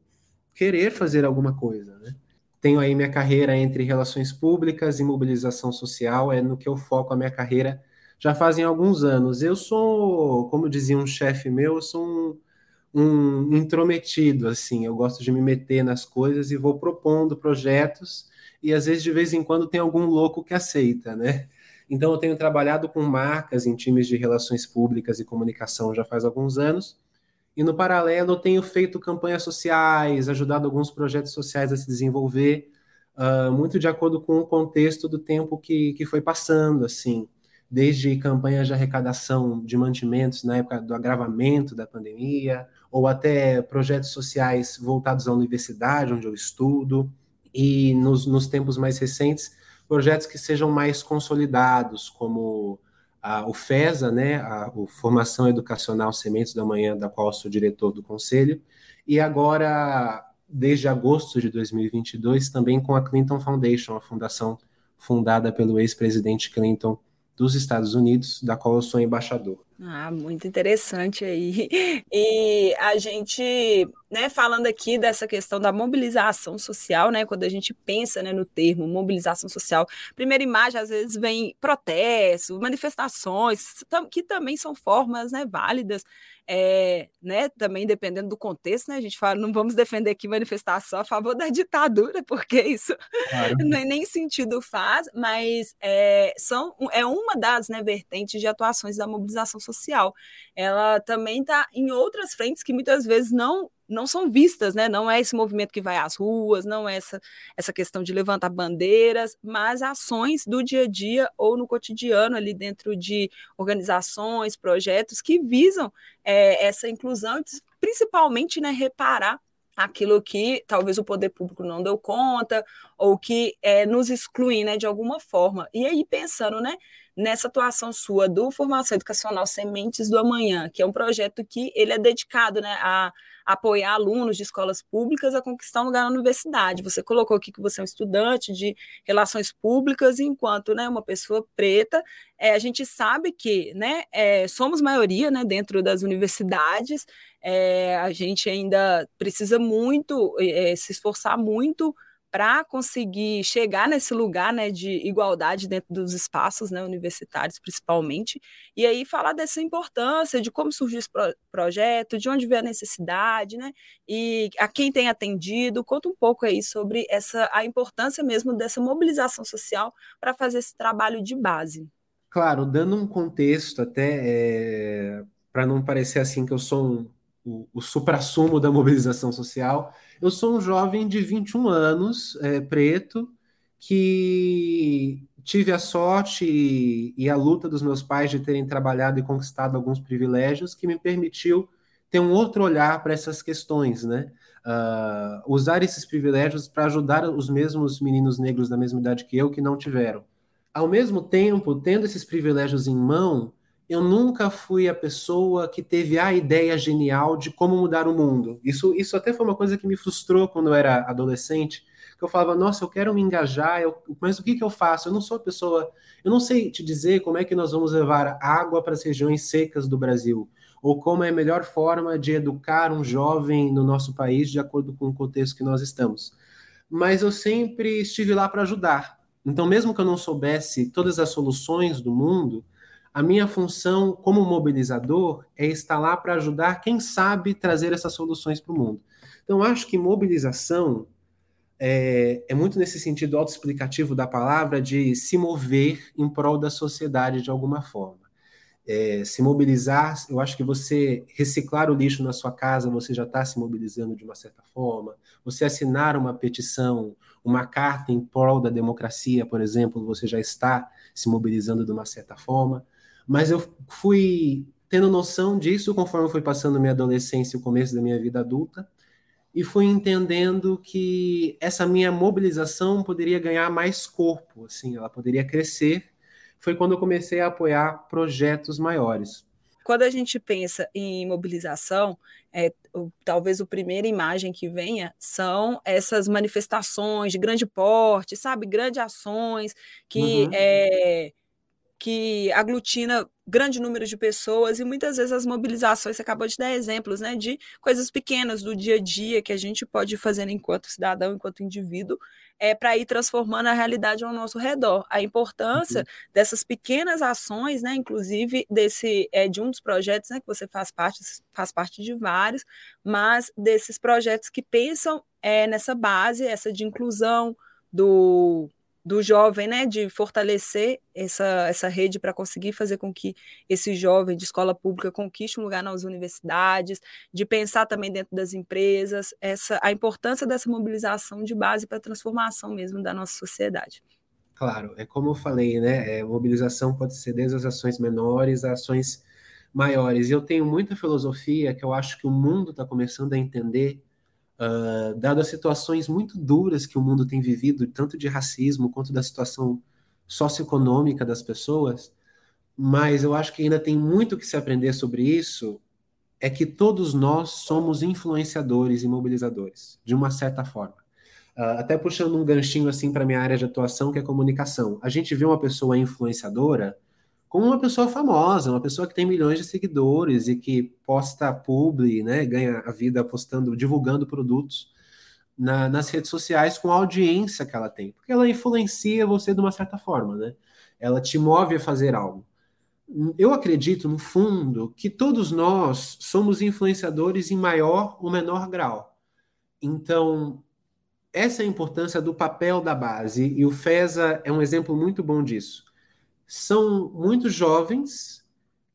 querer 0.54 0.92
fazer 0.92 1.26
alguma 1.26 1.58
coisa. 1.58 2.00
Né? 2.00 2.16
Tenho 2.62 2.80
aí 2.80 2.96
minha 2.96 3.12
carreira 3.12 3.54
entre 3.58 3.84
relações 3.84 4.32
públicas 4.32 5.02
e 5.02 5.04
mobilização 5.04 5.74
social, 5.74 6.32
é 6.32 6.42
no 6.42 6.56
que 6.56 6.70
eu 6.70 6.78
foco 6.78 7.14
a 7.14 7.18
minha 7.18 7.32
carreira 7.32 7.84
já 8.18 8.34
fazem 8.34 8.64
alguns 8.64 9.04
anos. 9.04 9.42
Eu 9.42 9.58
sou, 9.58 10.50
como 10.50 10.70
dizia 10.70 10.98
um 10.98 11.06
chefe 11.06 11.50
meu, 11.50 11.76
eu 11.76 11.82
sou 11.82 12.06
um 12.06 12.40
um 12.96 13.54
intrometido, 13.56 14.48
assim, 14.48 14.86
eu 14.86 14.96
gosto 14.96 15.22
de 15.22 15.32
me 15.32 15.42
meter 15.42 15.84
nas 15.84 16.06
coisas 16.06 16.50
e 16.50 16.56
vou 16.56 16.80
propondo 16.80 17.36
projetos 17.36 18.30
e 18.64 18.74
às 18.74 18.86
vezes 18.86 19.04
de 19.04 19.12
vez 19.12 19.34
em 19.34 19.44
quando 19.44 19.68
tem 19.68 19.82
algum 19.82 20.06
louco 20.06 20.44
que 20.44 20.54
aceita, 20.54 21.16
né? 21.16 21.48
Então 21.90 22.12
eu 22.12 22.18
tenho 22.18 22.36
trabalhado 22.38 22.90
com 22.90 23.02
marcas 23.04 23.68
em 23.68 23.76
times 23.76 24.08
de 24.08 24.18
relações 24.18 24.66
públicas 24.66 25.20
e 25.20 25.26
comunicação 25.26 25.94
já 25.94 26.04
faz 26.04 26.26
alguns 26.26 26.58
anos. 26.58 26.98
E 27.56 27.64
no 27.64 27.76
paralelo 27.76 28.32
eu 28.34 28.38
tenho 28.38 28.64
feito 28.64 29.00
campanhas 29.00 29.44
sociais, 29.44 30.30
ajudado 30.30 30.66
alguns 30.66 30.90
projetos 30.90 31.32
sociais 31.34 31.72
a 31.74 31.78
se 31.78 31.86
desenvolver, 31.88 32.72
uh, 33.18 33.52
muito 33.52 33.78
de 33.80 33.88
acordo 33.88 34.22
com 34.22 34.40
o 34.40 34.48
contexto 34.48 35.08
do 35.08 35.20
tempo 35.20 35.58
que, 35.58 35.94
que 35.94 36.06
foi 36.06 36.22
passando, 36.22 36.86
assim 36.86 37.28
desde 37.70 38.16
campanhas 38.18 38.68
de 38.68 38.74
arrecadação 38.74 39.64
de 39.64 39.76
mantimentos 39.78 40.44
na 40.44 40.58
época 40.58 40.82
do 40.82 40.94
agravamento 40.94 41.76
da 41.76 41.88
pandemia, 41.88 42.68
ou 42.96 43.08
até 43.08 43.62
projetos 43.62 44.12
sociais 44.12 44.80
voltados 44.82 45.28
à 45.28 45.34
universidade, 45.34 46.14
onde 46.14 46.26
eu 46.26 46.34
estudo, 46.34 47.12
e 47.54 47.94
nos, 47.94 48.26
nos 48.26 48.48
tempos 48.48 48.78
mais 48.78 48.98
recentes, 48.98 49.52
projetos 49.86 50.26
que 50.26 50.38
sejam 50.38 50.72
mais 50.72 51.04
consolidados, 51.04 52.10
como 52.10 52.80
a, 53.22 53.46
o 53.50 53.54
FESA, 53.54 54.14
né, 54.14 54.38
a, 54.38 54.72
Formação 54.88 55.50
Educacional 55.50 56.14
Sementes 56.14 56.54
da 56.54 56.64
Manhã, 56.64 56.96
da 56.96 57.10
qual 57.10 57.34
sou 57.34 57.52
diretor 57.52 57.92
do 57.92 58.02
conselho, 58.02 58.62
e 59.06 59.20
agora, 59.20 60.26
desde 60.48 60.88
agosto 60.88 61.42
de 61.42 61.50
2022, 61.50 62.48
também 62.48 62.82
com 62.82 62.96
a 62.96 63.04
Clinton 63.04 63.42
Foundation, 63.42 63.98
a 63.98 64.00
fundação 64.00 64.58
fundada 64.98 65.52
pelo 65.52 65.82
ex-presidente 65.82 66.50
Clinton 66.50 66.98
dos 67.36 67.56
Estados 67.56 67.94
Unidos, 67.94 68.42
da 68.42 68.56
qual 68.56 68.76
eu 68.76 68.82
sou 68.82 69.02
embaixador. 69.02 69.65
Ah, 69.82 70.10
muito 70.10 70.48
interessante 70.48 71.26
aí. 71.26 71.68
E 72.12 72.74
a 72.80 72.98
gente, 72.98 73.86
né, 74.10 74.30
falando 74.30 74.68
aqui 74.68 74.98
dessa 74.98 75.28
questão 75.28 75.60
da 75.60 75.72
mobilização 75.74 76.58
social, 76.58 77.12
né, 77.12 77.26
quando 77.26 77.44
a 77.44 77.50
gente 77.50 77.74
pensa, 77.74 78.24
né, 78.24 78.32
no 78.32 78.46
termo 78.46 78.88
mobilização 78.88 79.50
social, 79.50 79.86
primeira 80.16 80.42
imagem 80.44 80.80
às 80.80 80.88
vezes 80.90 81.16
vem 81.20 81.54
protestos, 81.60 82.58
manifestações, 82.58 83.84
que 84.10 84.24
também 84.24 84.56
são 84.56 84.74
formas, 84.74 85.32
né, 85.34 85.46
válidas 85.46 86.04
é, 86.48 87.10
né, 87.22 87.50
também 87.50 87.88
dependendo 87.88 88.30
do 88.30 88.38
contexto, 88.38 88.90
né, 88.90 88.98
a 88.98 89.02
gente 89.02 89.18
fala, 89.18 89.40
não 89.40 89.52
vamos 89.52 89.74
defender 89.74 90.12
aqui 90.12 90.28
manifestação 90.28 91.00
a 91.00 91.06
favor 91.06 91.36
da 91.36 91.50
ditadura, 91.50 92.24
porque 92.24 92.62
isso 92.62 92.96
claro. 93.30 93.56
nem, 93.60 93.86
nem 93.86 94.06
sentido 94.06 94.62
faz, 94.62 95.08
mas 95.14 95.76
é, 95.80 96.34
são, 96.38 96.76
é 96.92 97.06
uma 97.06 97.36
das 97.36 97.68
né, 97.70 97.82
vertentes 97.84 98.40
de 98.40 98.48
atuações 98.48 98.98
da 98.98 99.08
mobilização 99.08 99.60
social. 99.60 100.14
Ela 100.56 101.00
também 101.00 101.42
está 101.42 101.68
em 101.74 101.92
outras 101.92 102.34
frentes 102.34 102.64
que 102.64 102.74
muitas 102.74 103.06
vezes 103.06 103.32
não 103.32 103.70
não 103.88 104.08
são 104.08 104.30
vistas, 104.30 104.74
né? 104.76 104.90
Não 104.90 105.10
é 105.10 105.20
esse 105.20 105.36
movimento 105.36 105.72
que 105.72 105.82
vai 105.82 105.98
às 105.98 106.16
ruas, 106.16 106.66
não 106.66 106.88
é 106.88 106.96
essa, 106.98 107.22
essa 107.56 107.74
questão 107.74 108.04
de 108.04 108.14
levantar 108.14 108.50
bandeiras, 108.50 109.38
mas 109.44 109.82
ações 109.82 110.46
do 110.46 110.64
dia 110.64 110.84
a 110.84 110.88
dia 110.88 111.30
ou 111.38 111.58
no 111.58 111.68
cotidiano 111.68 112.36
ali 112.36 112.54
dentro 112.54 112.96
de 112.96 113.30
organizações, 113.58 114.56
projetos 114.56 115.22
que 115.22 115.40
visam 115.40 115.92
é, 116.24 116.66
essa 116.66 116.90
inclusão, 116.90 117.42
principalmente, 117.80 118.60
né, 118.60 118.72
reparar 118.72 119.40
aquilo 119.76 120.22
que 120.22 120.64
talvez 120.68 120.98
o 120.98 121.04
poder 121.04 121.30
público 121.30 121.64
não 121.64 121.84
deu 121.84 121.98
conta 121.98 122.64
ou 122.98 123.18
que 123.18 123.56
é, 123.62 123.86
nos 123.86 124.10
exclui, 124.10 124.64
né, 124.64 124.78
de 124.78 124.86
alguma 124.86 125.20
forma. 125.20 125.68
E 125.74 125.86
aí 125.86 126.06
pensando, 126.06 126.62
né, 126.62 126.78
nessa 127.16 127.48
atuação 127.48 127.94
sua 127.94 128.28
do 128.28 128.52
Formação 128.52 128.96
Educacional 128.96 129.48
Sementes 129.48 130.10
do 130.10 130.18
Amanhã, 130.18 130.70
que 130.74 130.82
é 130.82 130.86
um 130.86 130.92
projeto 130.92 131.46
que 131.46 131.72
ele 131.76 131.94
é 131.94 131.98
dedicado, 131.98 132.62
né, 132.62 132.78
a 132.82 133.12
apoiar 133.46 133.94
alunos 133.94 134.36
de 134.36 134.44
escolas 134.44 134.82
públicas 134.82 135.36
a 135.36 135.42
conquistar 135.42 135.84
um 135.84 135.86
lugar 135.86 136.04
na 136.06 136.10
universidade. 136.10 136.82
Você 136.82 137.04
colocou 137.04 137.38
aqui 137.38 137.52
que 137.52 137.62
você 137.62 137.80
é 137.80 137.84
um 137.84 137.86
estudante 137.86 138.52
de 138.52 138.76
relações 139.06 139.52
públicas, 139.52 140.20
enquanto 140.20 140.74
né, 140.74 140.90
uma 140.90 141.04
pessoa 141.04 141.46
preta, 141.56 142.04
é, 142.40 142.54
a 142.54 142.60
gente 142.60 142.86
sabe 142.86 143.32
que 143.32 143.72
né, 143.76 144.04
é, 144.12 144.48
somos 144.48 144.82
maioria 144.82 145.30
né, 145.30 145.46
dentro 145.46 145.84
das 145.84 146.02
universidades, 146.02 147.06
é, 147.42 147.98
a 147.98 148.12
gente 148.12 148.50
ainda 148.50 149.08
precisa 149.18 149.60
muito 149.60 150.36
é, 150.40 150.76
se 150.76 150.92
esforçar 150.92 151.38
muito 151.38 151.96
para 152.36 152.66
conseguir 152.66 153.46
chegar 153.46 153.88
nesse 153.88 154.14
lugar 154.14 154.52
né, 154.52 154.70
de 154.70 154.90
igualdade 155.08 155.70
dentro 155.70 155.94
dos 155.94 156.12
espaços 156.12 156.70
né, 156.70 156.84
universitários, 156.84 157.60
principalmente, 157.60 158.42
e 158.76 158.86
aí 158.86 159.06
falar 159.06 159.32
dessa 159.32 159.62
importância, 159.62 160.42
de 160.42 160.52
como 160.52 160.70
surgiu 160.70 161.00
esse 161.00 161.10
pro 161.10 161.34
projeto, 161.50 162.18
de 162.18 162.28
onde 162.28 162.46
veio 162.46 162.60
a 162.60 162.64
necessidade, 162.66 163.56
né, 163.56 163.72
e 164.06 164.50
a 164.60 164.68
quem 164.68 164.92
tem 164.92 165.08
atendido. 165.08 165.82
Conta 165.82 166.10
um 166.10 166.14
pouco 166.20 166.46
aí 166.46 166.62
sobre 166.62 167.08
essa, 167.10 167.50
a 167.54 167.64
importância 167.64 168.22
mesmo 168.22 168.52
dessa 168.54 168.82
mobilização 168.82 169.46
social 169.46 169.94
para 170.20 170.34
fazer 170.34 170.58
esse 170.58 170.76
trabalho 170.76 171.24
de 171.24 171.38
base. 171.38 171.88
Claro, 172.30 172.66
dando 172.66 172.98
um 172.98 173.08
contexto 173.08 173.82
até 173.82 174.20
é, 174.22 175.24
para 175.54 175.66
não 175.66 175.82
parecer 175.82 176.20
assim 176.20 176.46
que 176.46 176.52
eu 176.52 176.60
sou 176.60 176.86
um, 176.86 177.10
o, 177.46 177.66
o 177.76 177.82
supra-sumo 177.82 178.60
da 178.60 178.70
mobilização 178.70 179.32
social, 179.32 179.94
eu 180.22 180.32
sou 180.32 180.58
um 180.58 180.62
jovem 180.62 181.08
de 181.08 181.22
21 181.22 181.68
anos, 181.68 182.38
é, 182.42 182.60
preto, 182.62 183.30
que 183.80 185.28
tive 185.44 185.72
a 185.72 185.78
sorte 185.80 186.46
e, 186.46 187.14
e, 187.18 187.30
a 187.30 187.36
luta 187.36 187.70
dos 187.70 187.82
meus 187.82 188.02
pais 188.02 188.32
de 188.32 188.40
terem 188.40 188.66
trabalhado 188.66 189.20
e 189.20 189.24
conquistado 189.24 189.76
alguns 189.76 190.00
privilégios 190.00 190.74
que 190.74 190.88
me 190.88 190.98
permitiu 190.98 191.70
ter 192.10 192.20
um 192.20 192.32
outro 192.32 192.64
olhar 192.64 193.04
para 193.04 193.14
essas 193.14 193.42
questões, 193.42 194.04
né? 194.04 194.32
Uh, 194.66 195.54
usar 195.54 195.84
esses 195.84 196.04
privilégios 196.06 196.68
para 196.68 196.86
ajudar 196.86 197.30
os 197.30 197.50
mesmos 197.50 198.02
meninos 198.02 198.40
negros 198.40 198.68
da 198.68 198.76
mesma 198.76 199.00
idade 199.00 199.26
que 199.26 199.38
eu 199.38 199.52
que 199.52 199.62
não 199.62 199.78
tiveram. 199.78 200.24
Ao 200.74 200.88
mesmo 200.88 201.22
tempo, 201.22 201.76
tendo 201.76 202.06
esses 202.06 202.26
privilégios 202.26 202.88
em 202.88 202.96
mão, 202.96 203.54
eu 203.88 204.04
nunca 204.04 204.50
fui 204.50 204.90
a 204.90 204.96
pessoa 204.96 205.68
que 205.68 205.84
teve 205.84 206.18
a 206.18 206.34
ideia 206.34 206.78
genial 206.78 207.38
de 207.38 207.52
como 207.52 207.78
mudar 207.78 208.08
o 208.08 208.16
mundo. 208.16 208.60
Isso, 208.64 208.94
isso 208.96 209.16
até 209.16 209.32
foi 209.32 209.46
uma 209.46 209.56
coisa 209.56 209.78
que 209.78 209.86
me 209.86 209.96
frustrou 209.96 210.48
quando 210.48 210.70
eu 210.70 210.74
era 210.74 211.10
adolescente, 211.10 211.86
que 212.18 212.24
eu 212.24 212.28
falava, 212.28 212.56
nossa, 212.56 212.84
eu 212.84 212.90
quero 212.90 213.14
me 213.14 213.22
engajar, 213.22 213.82
eu, 213.82 213.96
mas 214.20 214.40
o 214.40 214.44
que, 214.44 214.56
que 214.56 214.64
eu 214.64 214.70
faço? 214.70 215.10
Eu 215.10 215.14
não 215.14 215.22
sou 215.22 215.38
a 215.38 215.40
pessoa, 215.40 215.92
eu 216.24 216.32
não 216.32 216.40
sei 216.40 216.72
te 216.72 216.84
dizer 216.84 217.20
como 217.20 217.38
é 217.38 217.44
que 217.44 217.54
nós 217.54 217.72
vamos 217.74 217.92
levar 217.92 218.40
água 218.42 218.82
para 218.82 218.94
as 218.94 219.04
regiões 219.04 219.44
secas 219.50 219.88
do 219.88 219.98
Brasil, 219.98 220.50
ou 220.82 221.00
como 221.00 221.24
é 221.24 221.30
a 221.30 221.34
melhor 221.34 221.64
forma 221.64 222.18
de 222.18 222.32
educar 222.32 222.92
um 222.92 223.04
jovem 223.04 223.72
no 223.72 223.84
nosso 223.84 224.16
país 224.16 224.50
de 224.50 224.60
acordo 224.60 224.94
com 224.94 225.10
o 225.10 225.14
contexto 225.14 225.58
que 225.58 225.64
nós 225.64 225.82
estamos. 225.82 226.34
Mas 226.90 227.22
eu 227.22 227.32
sempre 227.32 228.02
estive 228.02 228.34
lá 228.34 228.48
para 228.48 228.62
ajudar. 228.62 229.20
Então, 229.46 229.68
mesmo 229.68 229.94
que 229.94 230.02
eu 230.02 230.06
não 230.06 230.18
soubesse 230.18 230.90
todas 230.90 231.20
as 231.20 231.30
soluções 231.30 232.02
do 232.02 232.12
mundo, 232.12 232.64
a 233.16 233.24
minha 233.24 233.48
função 233.48 234.12
como 234.12 234.44
mobilizador 234.44 235.46
é 235.56 235.66
estar 235.66 235.98
lá 235.98 236.18
para 236.18 236.34
ajudar 236.34 236.82
quem 236.82 237.00
sabe 237.00 237.54
trazer 237.54 237.94
essas 237.94 238.12
soluções 238.12 238.60
para 238.60 238.74
o 238.74 238.78
mundo. 238.78 239.02
Então, 239.46 239.64
acho 239.64 239.88
que 239.88 239.98
mobilização 239.98 241.08
é, 241.80 242.44
é 242.50 242.54
muito 242.54 242.78
nesse 242.78 243.00
sentido 243.00 243.38
autoexplicativo 243.38 244.14
da 244.14 244.28
palavra 244.28 244.82
de 244.82 245.16
se 245.16 245.38
mover 245.38 246.12
em 246.18 246.28
prol 246.28 246.58
da 246.58 246.70
sociedade 246.70 247.42
de 247.42 247.50
alguma 247.50 247.82
forma. 247.82 248.20
É, 248.86 249.24
se 249.24 249.42
mobilizar, 249.42 250.26
eu 250.30 250.42
acho 250.42 250.58
que 250.58 250.64
você 250.64 251.26
reciclar 251.38 251.90
o 251.90 251.96
lixo 251.96 252.22
na 252.22 252.34
sua 252.34 252.52
casa, 252.52 252.90
você 252.90 253.14
já 253.14 253.24
está 253.24 253.46
se 253.46 253.58
mobilizando 253.58 254.14
de 254.14 254.26
uma 254.26 254.36
certa 254.36 254.62
forma. 254.74 255.16
Você 255.46 255.64
assinar 255.64 256.18
uma 256.18 256.34
petição, 256.34 257.16
uma 257.46 257.66
carta 257.66 258.12
em 258.12 258.20
prol 258.20 258.60
da 258.60 258.70
democracia, 258.70 259.46
por 259.46 259.62
exemplo, 259.62 260.06
você 260.06 260.28
já 260.28 260.38
está 260.38 260.92
se 261.14 261.30
mobilizando 261.30 261.86
de 261.86 261.94
uma 261.94 262.06
certa 262.06 262.36
forma. 262.36 262.86
Mas 263.28 263.52
eu 263.52 263.64
fui 263.88 264.66
tendo 264.90 265.10
noção 265.10 265.58
disso 265.58 265.94
conforme 265.94 266.30
fui 266.30 266.42
passando 266.42 266.80
minha 266.80 266.94
adolescência 266.94 267.58
e 267.58 267.60
o 267.60 267.64
começo 267.64 267.96
da 267.96 268.02
minha 268.02 268.20
vida 268.20 268.40
adulta, 268.40 268.88
e 269.54 269.64
fui 269.64 269.86
entendendo 269.86 270.78
que 270.78 271.58
essa 271.62 271.86
minha 271.88 272.12
mobilização 272.12 273.02
poderia 273.02 273.40
ganhar 273.40 273.70
mais 273.70 274.06
corpo, 274.06 274.66
assim, 274.66 274.98
ela 274.98 275.10
poderia 275.10 275.46
crescer. 275.46 276.10
Foi 276.60 276.76
quando 276.76 276.92
eu 276.92 276.98
comecei 276.98 277.40
a 277.40 277.48
apoiar 277.48 278.08
projetos 278.10 278.78
maiores. 278.78 279.46
Quando 279.86 280.02
a 280.02 280.10
gente 280.10 280.40
pensa 280.40 280.90
em 280.94 281.26
mobilização, 281.28 282.18
é, 282.52 282.74
talvez 283.24 283.62
a 283.62 283.66
primeira 283.66 284.08
imagem 284.08 284.52
que 284.52 284.68
venha 284.68 285.14
são 285.20 285.80
essas 285.86 286.28
manifestações 286.28 287.32
de 287.32 287.38
grande 287.38 287.66
porte, 287.66 288.36
sabe? 288.36 288.66
Grandes 288.66 289.00
ações 289.00 289.74
que 290.10 290.46
uhum. 290.46 290.50
é, 290.54 291.32
que 292.00 292.52
aglutina 292.54 293.28
grande 293.48 293.80
número 293.80 294.06
de 294.06 294.18
pessoas 294.18 294.80
e 294.80 294.84
muitas 294.84 295.18
vezes 295.18 295.32
as 295.32 295.46
mobilizações, 295.46 296.16
você 296.16 296.22
acabou 296.22 296.48
de 296.48 296.56
dar 296.58 296.72
exemplos, 296.74 297.22
né, 297.22 297.36
de 297.36 297.60
coisas 297.80 298.10
pequenas 298.10 298.64
do 298.64 298.76
dia 298.76 298.96
a 298.96 299.00
dia 299.00 299.42
que 299.42 299.54
a 299.54 299.58
gente 299.58 299.86
pode 299.86 300.18
fazer 300.18 300.50
enquanto 300.50 300.90
cidadão, 300.90 301.36
enquanto 301.36 301.62
indivíduo, 301.62 302.18
é 302.60 302.74
para 302.74 302.98
ir 302.98 303.06
transformando 303.06 303.68
a 303.68 303.74
realidade 303.74 304.24
ao 304.24 304.34
nosso 304.34 304.58
redor. 304.58 305.06
A 305.10 305.22
importância 305.22 306.02
uhum. 306.02 306.06
dessas 306.34 306.64
pequenas 306.64 307.22
ações, 307.22 307.84
né, 307.84 307.94
inclusive 307.96 308.66
desse 308.70 309.30
é 309.32 309.48
de 309.48 309.62
um 309.62 309.70
dos 309.70 309.80
projetos, 309.80 310.30
né, 310.32 310.40
que 310.40 310.48
você 310.48 310.68
faz 310.68 310.92
parte, 310.92 311.20
faz 311.54 311.72
parte 311.72 312.02
de 312.02 312.16
vários, 312.16 312.64
mas 313.04 313.52
desses 313.56 313.98
projetos 314.00 314.50
que 314.50 314.64
pensam 314.64 315.24
é, 315.42 315.68
nessa 315.68 315.94
base, 315.94 316.46
essa 316.48 316.74
de 316.74 316.84
inclusão 316.84 317.56
do 317.94 318.70
do 319.06 319.22
jovem, 319.22 319.68
né, 319.68 319.86
de 319.86 320.10
fortalecer 320.10 321.00
essa, 321.14 321.68
essa 321.68 321.88
rede 321.88 322.20
para 322.20 322.34
conseguir 322.34 322.74
fazer 322.74 322.98
com 322.98 323.14
que 323.14 323.36
esse 323.70 323.94
jovem 323.94 324.36
de 324.36 324.46
escola 324.46 324.74
pública 324.74 325.12
conquiste 325.12 325.60
um 325.60 325.64
lugar 325.64 325.84
nas 325.84 326.04
universidades, 326.04 327.00
de 327.32 327.46
pensar 327.46 327.86
também 327.86 328.12
dentro 328.12 328.36
das 328.36 328.54
empresas, 328.54 329.34
essa 329.40 329.80
a 329.84 329.92
importância 329.92 330.48
dessa 330.48 330.68
mobilização 330.70 331.44
de 331.44 331.54
base 331.54 331.86
para 331.86 332.00
a 332.00 332.02
transformação 332.02 332.74
mesmo 332.74 333.04
da 333.04 333.14
nossa 333.14 333.34
sociedade. 333.34 334.02
Claro, 334.56 334.96
é 334.98 335.06
como 335.06 335.30
eu 335.30 335.36
falei, 335.36 335.80
né, 335.80 336.18
é, 336.18 336.24
mobilização 336.24 336.96
pode 336.96 337.16
ser 337.16 337.34
desde 337.34 337.58
as 337.58 337.66
ações 337.66 338.00
menores 338.00 338.64
a 338.64 338.72
ações 338.72 339.24
maiores. 339.72 340.30
E 340.30 340.32
eu 340.32 340.42
tenho 340.42 340.66
muita 340.66 340.96
filosofia 340.96 341.76
que 341.76 341.86
eu 341.86 341.94
acho 341.94 342.18
que 342.18 342.26
o 342.26 342.32
mundo 342.32 342.72
está 342.72 342.86
começando 342.86 343.34
a 343.34 343.38
entender 343.38 344.02
Uh, 344.58 345.20
dado 345.20 345.42
as 345.42 345.48
situações 345.48 346.08
muito 346.08 346.38
duras 346.38 346.86
que 346.86 346.98
o 346.98 347.02
mundo 347.02 347.26
tem 347.26 347.42
vivido, 347.42 347.86
tanto 347.88 348.18
de 348.18 348.28
racismo 348.28 348.90
quanto 348.90 349.12
da 349.12 349.22
situação 349.22 349.82
socioeconômica 350.28 351.26
das 351.26 351.42
pessoas, 351.42 352.14
mas 352.78 353.24
eu 353.24 353.34
acho 353.34 353.54
que 353.54 353.64
ainda 353.64 353.80
tem 353.80 353.98
muito 353.98 354.38
que 354.38 354.46
se 354.46 354.56
aprender 354.56 354.94
sobre 354.94 355.24
isso, 355.24 355.80
é 356.40 356.50
que 356.50 356.66
todos 356.66 357.14
nós 357.14 357.50
somos 357.52 358.02
influenciadores 358.02 359.04
e 359.04 359.08
mobilizadores, 359.08 360.00
de 360.06 360.16
uma 360.16 360.32
certa 360.32 360.64
forma. 360.64 360.96
Uh, 361.58 361.80
até 361.80 361.98
puxando 361.98 362.38
um 362.38 362.46
ganchinho 362.46 362.90
assim 362.90 363.12
para 363.12 363.26
minha 363.26 363.40
área 363.40 363.58
de 363.58 363.66
atuação, 363.66 364.12
que 364.12 364.20
é 364.20 364.22
comunicação. 364.22 365.00
A 365.02 365.10
gente 365.10 365.36
vê 365.36 365.46
uma 365.46 365.60
pessoa 365.60 365.98
influenciadora, 365.98 366.98
como 367.50 367.68
uma 367.68 367.80
pessoa 367.80 368.08
famosa, 368.08 368.72
uma 368.72 368.82
pessoa 368.82 369.08
que 369.08 369.14
tem 369.16 369.26
milhões 369.26 369.60
de 369.60 369.66
seguidores 369.66 370.48
e 370.48 370.56
que 370.56 370.84
posta 371.06 371.54
publi, 371.54 372.24
né, 372.24 372.46
ganha 372.46 372.80
a 372.86 372.92
vida 372.92 373.24
postando, 373.24 373.76
divulgando 373.76 374.28
produtos 374.28 374.92
na, 375.58 375.88
nas 375.90 376.10
redes 376.10 376.30
sociais 376.30 376.78
com 376.78 376.92
a 376.92 376.96
audiência 376.96 377.66
que 377.66 377.76
ela 377.76 377.90
tem, 377.90 378.12
porque 378.12 378.32
ela 378.32 378.48
influencia 378.50 379.26
você 379.26 379.54
de 379.54 379.60
uma 379.62 379.72
certa 379.72 379.98
forma, 379.98 380.36
né? 380.36 380.56
Ela 381.00 381.22
te 381.22 381.38
move 381.38 381.76
a 381.76 381.80
fazer 381.80 382.16
algo. 382.16 382.46
Eu 383.38 383.54
acredito, 383.54 384.10
no 384.10 384.18
fundo, 384.18 384.92
que 384.98 385.10
todos 385.10 385.52
nós 385.52 386.18
somos 386.20 386.62
influenciadores 386.62 387.52
em 387.52 387.58
maior 387.58 388.18
ou 388.20 388.32
menor 388.32 388.68
grau. 388.70 389.16
Então, 389.82 390.64
essa 391.32 391.62
é 391.64 391.66
a 391.66 391.70
importância 391.70 392.22
do 392.22 392.34
papel 392.34 392.82
da 392.82 392.96
base, 392.96 393.54
e 393.56 393.66
o 393.66 393.72
FESA 393.72 394.42
é 394.44 394.52
um 394.52 394.62
exemplo 394.62 394.96
muito 394.96 395.24
bom 395.24 395.44
disso 395.44 395.86
são 396.48 397.10
muitos 397.10 397.54
jovens 397.54 398.44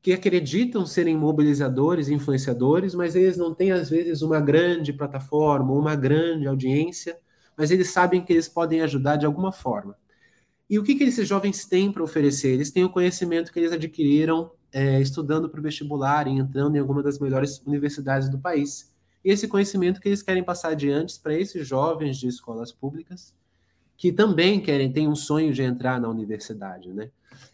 que 0.03 0.13
acreditam 0.13 0.87
serem 0.87 1.17
mobilizadores, 1.17 2.09
influenciadores, 2.09 2.95
mas 2.95 3.15
eles 3.15 3.37
não 3.37 3.55
têm, 3.55 3.71
às 3.73 3.91
vezes, 3.91 4.23
uma 4.23 4.41
grande 4.41 4.93
plataforma, 4.93 5.73
uma 5.73 5.95
grande 5.95 6.47
audiência, 6.47 7.19
mas 7.57 7.71
eles 7.71 7.91
sabem 7.91 8.25
que 8.25 8.33
eles 8.33 8.49
podem 8.49 8.81
ajudar 8.81 9.17
de 9.17 9.27
alguma 9.27 9.53
forma. 9.53 9.95
E 10.69 10.79
o 10.79 10.83
que, 10.83 10.95
que 10.95 11.05
esses 11.05 11.29
jovens 11.29 11.67
têm 11.67 11.93
para 11.93 12.03
oferecer? 12.03 12.51
Eles 12.51 12.71
têm 12.71 12.85
o 12.85 12.91
conhecimento 12.91 13.53
que 13.53 13.59
eles 13.59 13.73
adquiriram 13.73 14.53
é, 14.73 15.01
estudando 15.01 15.51
para 15.51 15.61
o 15.61 15.63
vestibular 15.63 16.27
e 16.27 16.31
entrando 16.31 16.77
em 16.77 16.79
alguma 16.79 17.03
das 17.03 17.19
melhores 17.19 17.59
universidades 17.67 18.31
do 18.31 18.39
país. 18.39 18.91
E 19.25 19.31
esse 19.31 19.49
conhecimento 19.49 20.01
que 20.01 20.09
eles 20.09 20.23
querem 20.23 20.45
passar 20.45 20.71
adiante 20.71 21.19
para 21.21 21.35
esses 21.35 21.67
jovens 21.67 22.17
de 22.17 22.29
escolas 22.29 22.73
públicas 22.73 23.35
que 24.01 24.11
também 24.11 24.63
querem, 24.63 24.91
têm 24.91 25.07
um 25.07 25.15
sonho 25.15 25.53
de 25.53 25.63
entrar 25.63 26.01
na 26.01 26.09
universidade, 26.09 26.91
né? 26.91 27.11